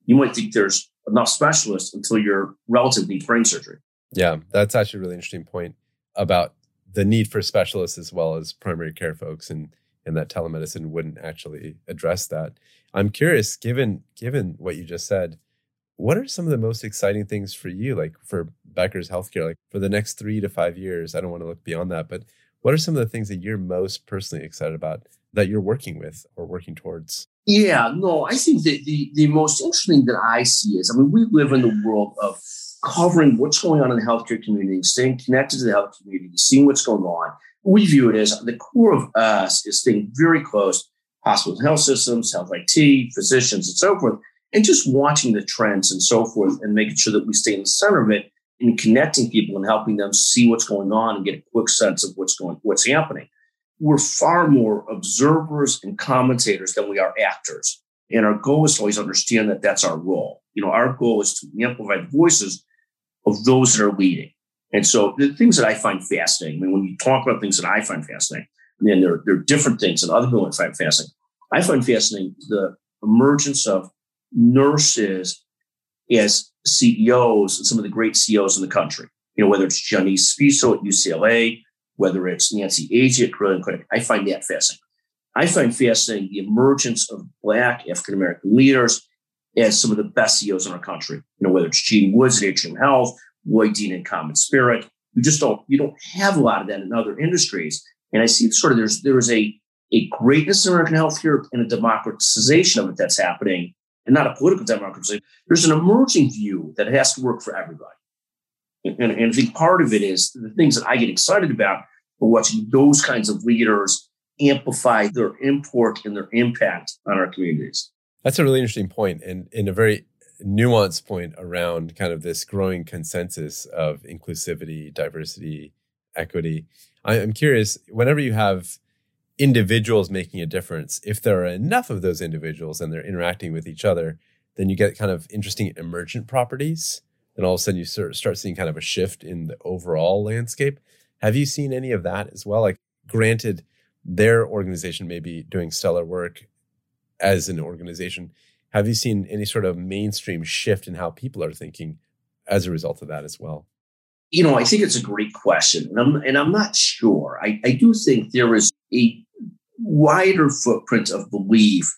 You 0.05 0.15
might 0.15 0.35
think 0.35 0.53
there's 0.53 0.91
enough 1.07 1.29
specialists 1.29 1.93
until 1.93 2.17
your 2.17 2.55
relative 2.67 3.07
needs 3.07 3.25
brain 3.25 3.45
surgery. 3.45 3.77
Yeah, 4.11 4.37
that's 4.51 4.75
actually 4.75 4.99
a 4.99 5.01
really 5.01 5.15
interesting 5.15 5.43
point 5.43 5.75
about 6.15 6.53
the 6.91 7.05
need 7.05 7.29
for 7.29 7.41
specialists 7.41 7.97
as 7.97 8.11
well 8.11 8.35
as 8.35 8.53
primary 8.53 8.93
care 8.93 9.13
folks 9.13 9.49
and 9.49 9.69
and 10.07 10.15
that 10.15 10.29
telemedicine 10.29 10.87
wouldn't 10.87 11.17
actually 11.17 11.77
address 11.87 12.27
that. 12.27 12.53
I'm 12.93 13.09
curious, 13.09 13.55
given 13.55 14.03
given 14.15 14.55
what 14.57 14.75
you 14.75 14.83
just 14.83 15.07
said, 15.07 15.37
what 15.97 16.17
are 16.17 16.27
some 16.27 16.45
of 16.45 16.51
the 16.51 16.57
most 16.57 16.83
exciting 16.83 17.25
things 17.25 17.53
for 17.53 17.69
you, 17.69 17.95
like 17.95 18.15
for 18.23 18.49
Becker's 18.65 19.09
Healthcare, 19.09 19.45
like 19.45 19.57
for 19.69 19.79
the 19.79 19.89
next 19.89 20.13
three 20.13 20.41
to 20.41 20.49
five 20.49 20.77
years? 20.77 21.15
I 21.15 21.21
don't 21.21 21.31
want 21.31 21.43
to 21.43 21.47
look 21.47 21.63
beyond 21.63 21.91
that, 21.91 22.09
but 22.09 22.23
what 22.61 22.73
are 22.73 22.77
some 22.77 22.95
of 22.95 22.99
the 22.99 23.09
things 23.09 23.29
that 23.29 23.41
you're 23.41 23.57
most 23.57 24.05
personally 24.05 24.43
excited 24.43 24.75
about 24.75 25.03
that 25.33 25.47
you're 25.47 25.61
working 25.61 25.99
with 25.99 26.25
or 26.35 26.45
working 26.45 26.75
towards? 26.75 27.27
Yeah, 27.45 27.93
no, 27.95 28.25
I 28.25 28.35
think 28.35 28.63
that 28.63 28.83
the, 28.85 29.11
the 29.13 29.27
most 29.27 29.61
interesting 29.61 30.05
that 30.05 30.19
I 30.21 30.43
see 30.43 30.71
is, 30.71 30.91
I 30.91 30.97
mean, 30.97 31.11
we 31.11 31.27
live 31.31 31.51
in 31.51 31.61
the 31.61 31.81
world 31.85 32.15
of 32.21 32.39
covering 32.83 33.37
what's 33.37 33.61
going 33.61 33.81
on 33.81 33.91
in 33.91 33.99
the 33.99 34.05
healthcare 34.05 34.43
community, 34.43 34.81
staying 34.83 35.19
connected 35.23 35.59
to 35.59 35.65
the 35.65 35.71
health 35.71 35.95
community, 36.01 36.31
seeing 36.37 36.65
what's 36.65 36.85
going 36.85 37.03
on. 37.03 37.33
We 37.63 37.85
view 37.85 38.09
it 38.09 38.15
as 38.15 38.39
the 38.41 38.57
core 38.57 38.93
of 38.93 39.09
us 39.15 39.65
is 39.65 39.81
staying 39.81 40.11
very 40.13 40.43
close 40.43 40.89
hospitals, 41.23 41.63
health 41.63 41.79
systems, 41.79 42.33
health 42.33 42.51
IT, 42.53 43.13
physicians, 43.13 43.67
and 43.67 43.77
so 43.77 43.99
forth, 43.99 44.19
and 44.53 44.63
just 44.63 44.91
watching 44.91 45.33
the 45.33 45.43
trends 45.43 45.91
and 45.91 46.01
so 46.01 46.25
forth 46.25 46.59
and 46.61 46.73
making 46.73 46.95
sure 46.95 47.13
that 47.13 47.27
we 47.27 47.33
stay 47.33 47.53
in 47.53 47.61
the 47.61 47.65
center 47.65 48.01
of 48.01 48.11
it 48.11 48.31
and 48.59 48.79
connecting 48.79 49.29
people 49.29 49.57
and 49.57 49.65
helping 49.65 49.97
them 49.97 50.13
see 50.13 50.49
what's 50.49 50.67
going 50.67 50.91
on 50.91 51.17
and 51.17 51.25
get 51.25 51.39
a 51.39 51.43
quick 51.51 51.69
sense 51.69 52.03
of 52.03 52.11
what's 52.15 52.35
going 52.35 52.57
what's 52.61 52.87
happening. 52.87 53.27
We're 53.79 53.97
far 53.97 54.47
more 54.47 54.85
observers 54.89 55.79
and 55.83 55.97
commentators 55.97 56.73
than 56.73 56.89
we 56.89 56.99
are 56.99 57.13
actors. 57.21 57.81
And 58.11 58.25
our 58.25 58.37
goal 58.37 58.65
is 58.65 58.75
to 58.75 58.81
always 58.81 58.99
understand 58.99 59.49
that 59.49 59.61
that's 59.61 59.83
our 59.83 59.97
role. 59.97 60.41
You 60.53 60.63
know, 60.63 60.71
our 60.71 60.93
goal 60.93 61.21
is 61.21 61.33
to 61.39 61.47
amplify 61.61 61.97
the 61.97 62.07
voices 62.09 62.63
of 63.25 63.43
those 63.43 63.75
that 63.75 63.85
are 63.85 63.91
leading. 63.91 64.31
And 64.71 64.85
so 64.85 65.15
the 65.17 65.33
things 65.33 65.57
that 65.57 65.67
I 65.67 65.73
find 65.73 66.05
fascinating, 66.05 66.61
I 66.61 66.65
mean, 66.65 66.73
when 66.73 66.83
you 66.83 66.97
talk 66.97 67.25
about 67.25 67.41
things 67.41 67.57
that 67.57 67.67
I 67.67 67.81
find 67.81 68.05
fascinating, 68.05 68.47
and 68.79 69.03
there, 69.03 69.21
there 69.25 69.35
are 69.35 69.43
different 69.43 69.79
things 69.79 70.01
that 70.01 70.13
other 70.13 70.27
people 70.27 70.51
find 70.51 70.75
fascinating. 70.75 71.13
I 71.51 71.61
find 71.61 71.85
fascinating 71.85 72.35
the 72.49 72.75
emergence 73.01 73.67
of 73.67 73.89
nurses 74.35 75.43
as 76.11 76.51
CEOs 76.65 77.67
some 77.67 77.77
of 77.77 77.83
the 77.83 77.89
great 77.89 78.15
CEOs 78.15 78.57
in 78.57 78.61
the 78.61 78.71
country. 78.71 79.07
You 79.35 79.43
know, 79.43 79.49
whether 79.49 79.65
it's 79.65 79.81
Johnese 79.81 80.35
Spisso 80.35 80.75
at 80.75 80.83
UCLA, 80.83 81.61
whether 81.95 82.27
it's 82.27 82.53
Nancy 82.53 82.87
Agee 82.89 83.27
at 83.27 83.33
Carilion 83.33 83.63
Clinic, 83.63 83.85
I 83.91 83.99
find 83.99 84.27
that 84.27 84.43
fascinating. 84.45 84.81
I 85.35 85.47
find 85.47 85.75
fascinating 85.75 86.29
the 86.31 86.39
emergence 86.39 87.11
of 87.11 87.25
Black 87.43 87.85
African 87.89 88.13
American 88.13 88.55
leaders 88.55 89.05
as 89.57 89.79
some 89.79 89.91
of 89.91 89.97
the 89.97 90.03
best 90.03 90.39
CEOs 90.39 90.65
in 90.65 90.73
our 90.73 90.79
country. 90.79 91.17
You 91.17 91.47
know, 91.47 91.53
whether 91.53 91.67
it's 91.67 91.81
Gene 91.81 92.15
Woods 92.15 92.41
at 92.41 92.49
Atrium 92.49 92.77
Health, 92.77 93.17
Lloyd 93.45 93.73
Dean 93.73 93.93
at 93.93 94.05
Common 94.05 94.35
Spirit, 94.35 94.87
You 95.13 95.21
just 95.21 95.39
don't 95.39 95.61
you 95.67 95.77
don't 95.77 95.95
have 96.13 96.37
a 96.37 96.41
lot 96.41 96.61
of 96.61 96.67
that 96.67 96.81
in 96.81 96.93
other 96.93 97.19
industries. 97.19 97.83
And 98.13 98.21
I 98.21 98.25
see 98.27 98.49
sort 98.51 98.73
of 98.73 98.77
there's 98.77 99.01
there 99.01 99.17
is 99.17 99.31
a 99.31 99.53
a 99.93 100.07
greatness 100.09 100.65
in 100.65 100.73
American 100.73 100.95
healthcare 100.95 101.45
and 101.51 101.61
a 101.61 101.67
democratization 101.67 102.83
of 102.83 102.89
it 102.89 102.97
that's 102.97 103.19
happening, 103.19 103.73
and 104.05 104.13
not 104.13 104.27
a 104.27 104.35
political 104.35 104.65
democratization. 104.65 105.23
There's 105.47 105.65
an 105.65 105.77
emerging 105.77 106.31
view 106.31 106.73
that 106.77 106.87
has 106.87 107.13
to 107.13 107.21
work 107.21 107.41
for 107.41 107.55
everybody. 107.55 107.95
And, 108.83 108.99
and, 108.99 109.11
and 109.11 109.31
I 109.31 109.35
think 109.35 109.55
part 109.55 109.81
of 109.81 109.93
it 109.93 110.01
is 110.01 110.31
the 110.31 110.53
things 110.55 110.75
that 110.75 110.87
I 110.87 110.97
get 110.97 111.09
excited 111.09 111.51
about 111.51 111.83
are 112.21 112.27
watching 112.27 112.67
those 112.69 113.01
kinds 113.01 113.29
of 113.29 113.43
leaders 113.43 114.09
amplify 114.39 115.07
their 115.07 115.33
import 115.41 116.05
and 116.05 116.15
their 116.15 116.29
impact 116.31 116.93
on 117.07 117.17
our 117.17 117.31
communities. 117.31 117.91
That's 118.23 118.39
a 118.39 118.43
really 118.43 118.59
interesting 118.59 118.89
point 118.89 119.21
and, 119.23 119.47
and 119.53 119.69
a 119.69 119.73
very 119.73 120.05
nuanced 120.43 121.05
point 121.05 121.33
around 121.37 121.95
kind 121.95 122.11
of 122.11 122.21
this 122.21 122.43
growing 122.43 122.83
consensus 122.83 123.65
of 123.65 124.03
inclusivity, 124.03 124.93
diversity, 124.93 125.73
equity. 126.15 126.65
I'm 127.03 127.33
curious, 127.33 127.77
whenever 127.89 128.19
you 128.19 128.33
have 128.33 128.77
individuals 129.37 130.09
making 130.09 130.41
a 130.41 130.45
difference, 130.45 131.01
if 131.03 131.21
there 131.21 131.41
are 131.41 131.45
enough 131.45 131.89
of 131.89 132.01
those 132.01 132.21
individuals 132.21 132.79
and 132.79 132.91
they're 132.91 133.05
interacting 133.05 133.51
with 133.51 133.67
each 133.67 133.83
other, 133.83 134.17
then 134.55 134.69
you 134.69 134.75
get 134.75 134.97
kind 134.97 135.11
of 135.11 135.27
interesting 135.29 135.73
emergent 135.75 136.27
properties. 136.27 137.01
And 137.35 137.45
all 137.45 137.55
of 137.55 137.59
a 137.59 137.63
sudden 137.63 137.79
you 137.79 137.85
start 137.85 138.37
seeing 138.37 138.55
kind 138.55 138.69
of 138.69 138.77
a 138.77 138.81
shift 138.81 139.23
in 139.23 139.47
the 139.47 139.57
overall 139.65 140.23
landscape. 140.23 140.79
Have 141.17 141.35
you 141.35 141.45
seen 141.45 141.73
any 141.73 141.91
of 141.91 142.03
that 142.03 142.31
as 142.31 142.45
well? 142.45 142.61
Like, 142.61 142.77
granted, 143.07 143.65
their 144.05 144.47
organization 144.47 145.07
may 145.07 145.19
be 145.19 145.43
doing 145.43 145.71
stellar 145.71 146.05
work 146.05 146.47
as 147.19 147.49
an 147.49 147.59
organization. 147.59 148.31
Have 148.69 148.87
you 148.87 148.93
seen 148.93 149.25
any 149.29 149.45
sort 149.45 149.65
of 149.65 149.77
mainstream 149.77 150.43
shift 150.43 150.87
in 150.87 150.95
how 150.95 151.09
people 151.09 151.43
are 151.43 151.51
thinking 151.51 151.99
as 152.47 152.67
a 152.67 152.71
result 152.71 153.01
of 153.01 153.07
that 153.09 153.23
as 153.25 153.39
well? 153.39 153.65
You 154.31 154.43
know, 154.43 154.55
I 154.55 154.63
think 154.63 154.81
it's 154.83 154.95
a 154.95 155.01
great 155.01 155.33
question. 155.33 155.87
And 155.89 155.99
I'm, 155.99 156.15
and 156.17 156.37
I'm 156.37 156.51
not 156.51 156.75
sure. 156.75 157.39
I, 157.41 157.59
I 157.65 157.71
do 157.71 157.93
think 157.93 158.31
there 158.31 158.53
is 158.55 158.71
a 158.93 159.24
wider 159.79 160.49
footprint 160.49 161.09
of 161.09 161.29
belief 161.29 161.93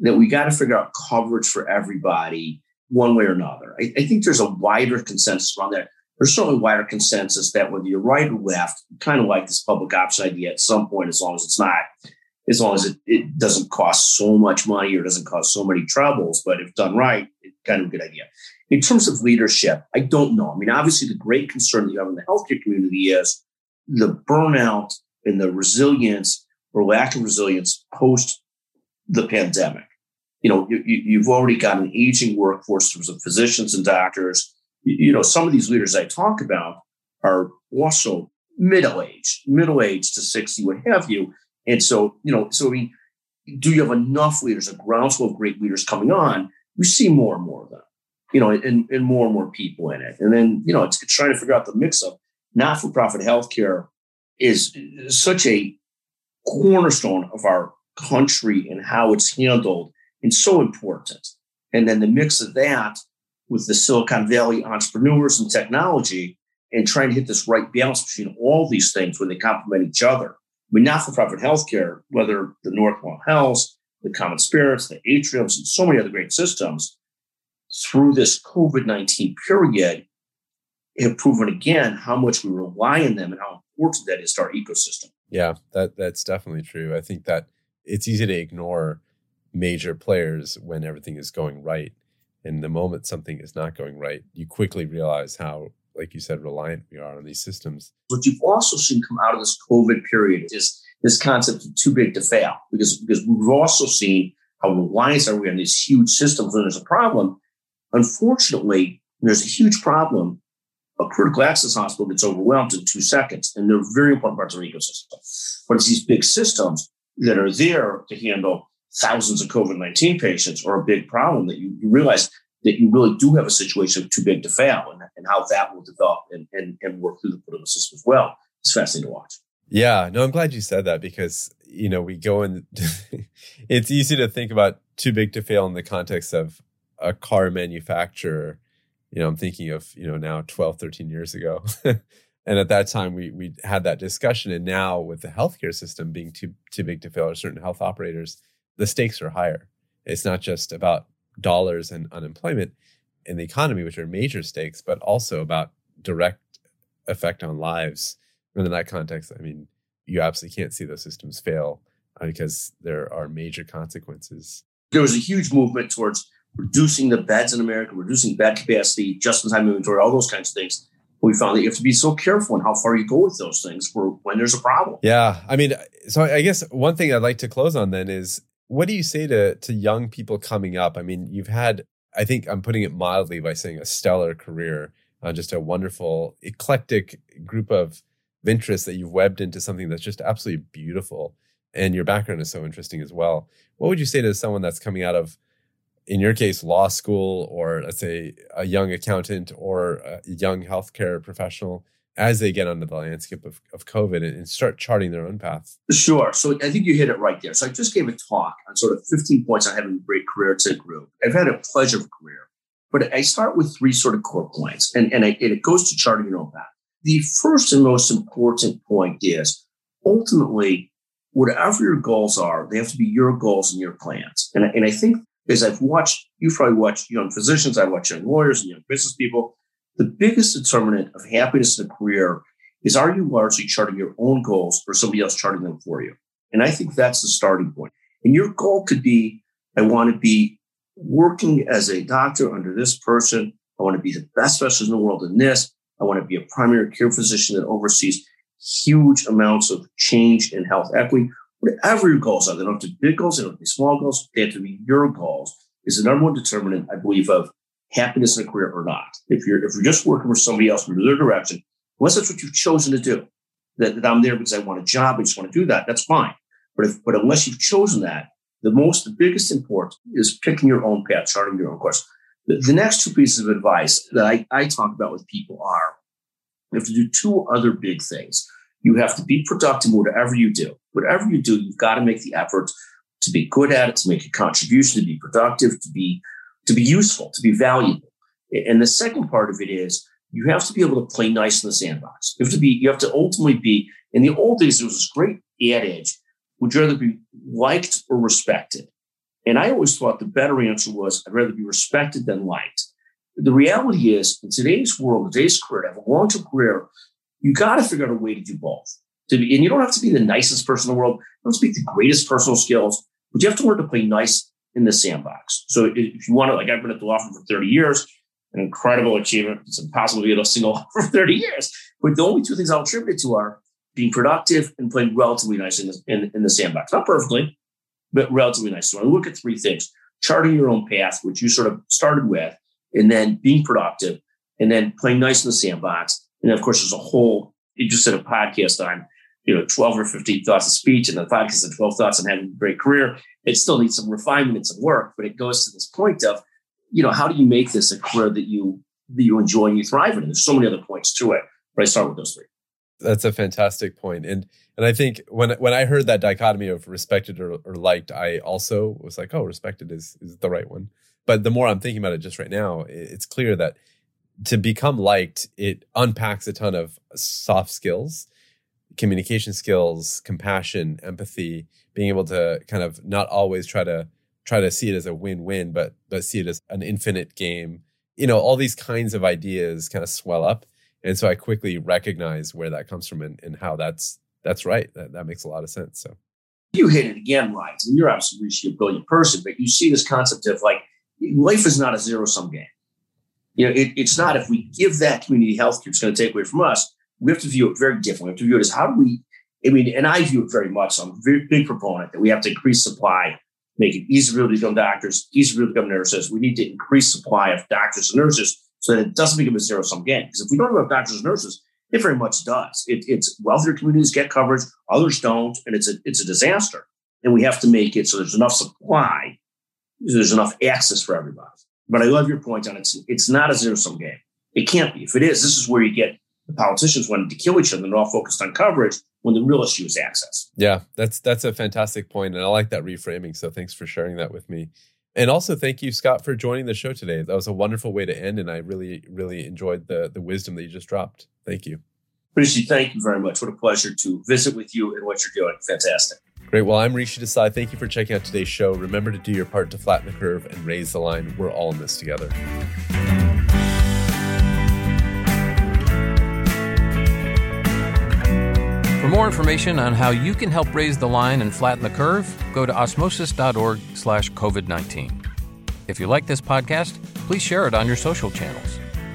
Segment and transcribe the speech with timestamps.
[0.00, 3.74] that we got to figure out coverage for everybody one way or another.
[3.80, 5.88] I, I, think there's a wider consensus around that.
[6.18, 9.94] There's certainly wider consensus that whether you're right or left, kind of like this public
[9.94, 11.74] option idea at some point, as long as it's not
[12.48, 15.84] as long as it, it doesn't cost so much money or doesn't cause so many
[15.86, 16.42] troubles.
[16.44, 18.24] But if done right, it's kind of a good idea.
[18.70, 20.52] In terms of leadership, I don't know.
[20.52, 23.44] I mean, obviously, the great concern that you have in the healthcare community is
[23.86, 24.92] the burnout
[25.24, 28.42] and the resilience or lack of resilience post
[29.08, 29.84] the pandemic.
[30.40, 34.52] You know, you, have already got an aging workforce in terms of physicians and doctors.
[34.82, 36.78] You, you know, some of these leaders I talk about
[37.22, 41.32] are also middle aged, middle aged to 60, what have you.
[41.66, 42.92] And so, you know, so I mean,
[43.58, 46.50] do you have enough leaders, a groundswell of great leaders coming on?
[46.76, 47.82] We see more and more of them,
[48.32, 50.16] you know, and, and more and more people in it.
[50.18, 52.18] And then, you know, it's trying to figure out the mix of
[52.54, 53.86] not for profit healthcare
[54.38, 54.76] is
[55.08, 55.76] such a
[56.46, 61.26] cornerstone of our country and how it's handled and so important.
[61.72, 62.98] And then the mix of that
[63.48, 66.38] with the Silicon Valley entrepreneurs and technology
[66.72, 70.02] and trying to hit this right balance between all these things when they complement each
[70.02, 70.36] other
[70.72, 73.62] I mean, not-for-profit healthcare, whether the Northwell Health,
[74.02, 76.96] the Common Spirits, the Atriums, and so many other great systems,
[77.84, 80.06] through this COVID-19 period,
[80.98, 84.42] have proven again how much we rely on them and how important that is to
[84.42, 85.10] our ecosystem.
[85.32, 86.94] Yeah, that that's definitely true.
[86.94, 87.48] I think that
[87.84, 89.00] it's easy to ignore
[89.52, 91.92] major players when everything is going right.
[92.44, 96.42] And the moment something is not going right, you quickly realize how like you said,
[96.42, 97.92] reliant we are on these systems.
[98.08, 101.94] What you've also seen come out of this COVID period is this concept of too
[101.94, 106.10] big to fail, because because we've also seen how reliant are we on these huge
[106.10, 107.40] systems when there's a problem.
[107.94, 110.41] Unfortunately, there's a huge problem.
[111.00, 114.60] A critical access hospital gets overwhelmed in two seconds, and they're very important parts of
[114.60, 115.64] our ecosystem.
[115.68, 120.64] But it's these big systems that are there to handle thousands of COVID 19 patients
[120.64, 122.30] or a big problem that you, you, realize
[122.62, 125.74] that you really do have a situation too big to fail and, and how that
[125.74, 128.36] will develop and, and, and work through the political system as well.
[128.60, 129.34] It's fascinating to watch.
[129.68, 132.66] Yeah, no, I'm glad you said that because, you know, we go and
[133.68, 136.60] it's easy to think about too big to fail in the context of
[136.98, 138.58] a car manufacturer.
[139.12, 141.64] You know, I'm thinking of, you know, now 12, 13 years ago.
[141.84, 144.50] and at that time we we had that discussion.
[144.50, 147.80] And now with the healthcare system being too too big to fail or certain health
[147.80, 148.38] operators,
[148.76, 149.68] the stakes are higher.
[150.04, 151.06] It's not just about
[151.40, 152.72] dollars and unemployment
[153.24, 156.40] in the economy, which are major stakes, but also about direct
[157.06, 158.16] effect on lives.
[158.54, 159.68] And in that context, I mean,
[160.06, 161.80] you absolutely can't see those systems fail
[162.20, 164.64] uh, because there are major consequences.
[164.90, 169.66] There was a huge movement towards reducing the beds in America, reducing bed capacity, just-in-time
[169.66, 170.88] inventory, all those kinds of things.
[171.20, 173.38] We found that you have to be so careful in how far you go with
[173.38, 174.98] those things for when there's a problem.
[175.02, 175.72] Yeah, I mean,
[176.08, 179.02] so I guess one thing I'd like to close on then is what do you
[179.02, 180.96] say to to young people coming up?
[180.98, 181.84] I mean, you've had,
[182.16, 186.36] I think I'm putting it mildly by saying a stellar career, uh, just a wonderful,
[186.42, 188.02] eclectic group of
[188.44, 191.36] interests that you've webbed into something that's just absolutely beautiful.
[191.72, 193.48] And your background is so interesting as well.
[193.76, 195.38] What would you say to someone that's coming out of,
[196.06, 201.22] in your case, law school, or let's say a young accountant or a young healthcare
[201.22, 201.84] professional
[202.16, 205.78] as they get onto the landscape of, of COVID and, start charting their own path?
[205.90, 206.32] Sure.
[206.32, 207.54] So I think you hit it right there.
[207.54, 210.24] So I just gave a talk on sort of 15 points on having a great
[210.26, 211.08] career to group.
[211.24, 212.48] I've had a pleasure of career,
[212.90, 215.88] but I start with three sort of core points, and, and, I, and it goes
[215.88, 216.66] to charting your own path.
[217.04, 219.66] The first and most important point is
[220.04, 220.92] ultimately,
[221.32, 224.50] whatever your goals are, they have to be your goals and your plans.
[224.54, 225.16] And, and I think
[225.48, 229.14] as I've watched, you've probably watched young physicians, I watch young lawyers and young business
[229.14, 229.56] people
[229.96, 232.42] the biggest determinant of happiness in a career
[232.82, 236.14] is are you largely charting your own goals or somebody else charting them for you?
[236.52, 237.92] And I think that's the starting point.
[238.24, 239.42] And your goal could be
[239.76, 240.58] I want to be
[240.96, 243.52] working as a doctor under this person.
[243.80, 245.72] I want to be the best specialist in the world in this.
[246.00, 248.26] I want to be a primary care physician that oversees
[248.84, 251.30] huge amounts of change in health equity.
[251.62, 253.62] Whatever your goals are, they don't have to be big goals, they don't have to
[253.62, 256.96] be small goals, they have to be your goals, is the number one determinant, I
[256.96, 257.50] believe, of
[257.92, 259.06] happiness in a career or not.
[259.28, 261.62] If you're if you're just working for somebody else in their direction,
[262.00, 263.28] unless that's what you've chosen to do,
[263.78, 265.86] that, that I'm there because I want a job, I just want to do that,
[265.86, 266.34] that's fine.
[266.76, 268.30] But if but unless you've chosen that,
[268.64, 272.04] the most the biggest import is picking your own path, charting your own course.
[272.48, 275.94] The, the next two pieces of advice that I, I talk about with people are
[276.72, 278.48] you have to do two other big things.
[278.82, 280.76] You have to be productive whatever you do.
[280.92, 282.70] Whatever you do, you've got to make the effort
[283.22, 286.20] to be good at it, to make a contribution, to be productive, to be
[286.66, 288.12] to be useful, to be valuable.
[288.52, 291.62] And the second part of it is you have to be able to play nice
[291.62, 292.36] in the sandbox.
[292.38, 294.94] You have to be, you have to ultimately be, in the old days, there was
[294.94, 296.18] this great adage,
[296.60, 298.88] would you rather be liked or respected?
[299.46, 302.84] And I always thought the better answer was I'd rather be respected than liked.
[303.36, 306.86] The reality is, in today's world, today's career, I have a long term career,
[307.42, 308.98] you got to figure out a way to do both.
[309.30, 311.18] To be, and you don't have to be the nicest person in the world.
[311.18, 314.50] You don't speak the greatest personal skills, but you have to learn to play nice
[314.74, 315.64] in the sandbox.
[315.68, 318.06] So if you want to, like I've been at the law firm for 30 years,
[318.52, 319.62] an incredible achievement.
[319.66, 321.72] It's impossible to be at a single for 30 years.
[322.00, 323.60] But the only two things I'll attribute it to are
[323.94, 326.92] being productive and playing relatively nice in the, in, in the sandbox.
[326.92, 327.58] Not perfectly,
[328.12, 328.90] but relatively nice.
[328.90, 329.90] So I look at three things,
[330.22, 332.54] charting your own path, which you sort of started with,
[332.94, 334.20] and then being productive,
[334.58, 336.26] and then playing nice in the sandbox.
[336.42, 339.06] And of course, there's a whole, you just did a podcast on
[339.44, 342.30] you know, 12 or 15 thoughts of speech and the podcast of 12 thoughts on
[342.30, 343.18] having a great career.
[343.44, 346.42] It still needs some refinement and work, but it goes to this point of,
[346.90, 348.80] you know, how do you make this a career that you
[349.14, 350.18] that you enjoy and you thrive in?
[350.18, 351.42] And there's so many other points to it,
[351.74, 352.44] but I start with those three.
[353.00, 354.26] That's a fantastic point.
[354.26, 358.12] And and I think when when I heard that dichotomy of respected or, or liked,
[358.12, 360.90] I also was like, oh, respected is is the right one.
[361.26, 363.76] But the more I'm thinking about it just right now, it's clear that
[364.44, 368.28] to become liked, it unpacks a ton of soft skills
[368.96, 374.08] communication skills, compassion, empathy, being able to kind of not always try to
[374.44, 377.82] try to see it as a win-win, but but see it as an infinite game.
[378.16, 380.66] You know, all these kinds of ideas kind of swell up.
[381.04, 384.92] And so I quickly recognize where that comes from and, and how that's that's right.
[384.94, 386.00] That that makes a lot of sense.
[386.00, 386.16] So
[386.72, 387.74] you hit it again, right?
[387.86, 390.78] Mean, you're obviously a brilliant person, but you see this concept of like
[391.20, 392.66] life is not a zero-sum game.
[393.54, 396.22] You know, it, it's not if we give that community health care, it's going to
[396.24, 398.26] take away from us we have to view it very differently.
[398.26, 399.22] We have to view it as how do we,
[399.64, 400.96] I mean, and I view it very much.
[400.96, 403.38] So I'm a very big proponent that we have to increase supply,
[403.78, 406.32] make it easier to become doctors, easier to become nurses.
[406.32, 409.60] We need to increase supply of doctors and nurses so that it doesn't become a
[409.60, 410.26] zero sum game.
[410.26, 411.62] Because if we don't have doctors and nurses,
[411.92, 412.84] it very much does.
[412.88, 416.86] It, it's wealthier communities get coverage, others don't, and it's a it's a disaster.
[417.22, 419.38] And we have to make it so there's enough supply,
[420.04, 421.50] so there's enough access for everybody.
[421.92, 424.18] But I love your point on it's it's not a zero sum game.
[424.54, 425.04] It can't be.
[425.04, 427.84] If it is, this is where you get the politicians wanting to kill each other
[427.84, 430.50] and all focused on coverage when the real issue is access.
[430.56, 433.36] Yeah, that's that's a fantastic point, and I like that reframing.
[433.36, 434.70] So thanks for sharing that with me.
[435.14, 437.20] And also thank you, Scott, for joining the show today.
[437.20, 440.54] That was a wonderful way to end, and I really, really enjoyed the the wisdom
[440.54, 441.26] that you just dropped.
[441.44, 441.80] Thank you.
[442.34, 443.42] Rishi, thank you very much.
[443.42, 445.56] What a pleasure to visit with you and what you're doing.
[445.66, 446.18] Fantastic.
[446.46, 446.62] Great.
[446.62, 447.52] Well, I'm Rishi Desai.
[447.52, 448.74] Thank you for checking out today's show.
[448.74, 451.34] Remember to do your part to flatten the curve and raise the line.
[451.38, 452.28] We're all in this together.
[459.00, 462.32] For more information on how you can help raise the line and flatten the curve,
[462.54, 465.26] go to osmosis.org slash COVID-19.
[465.88, 468.78] If you like this podcast, please share it on your social channels.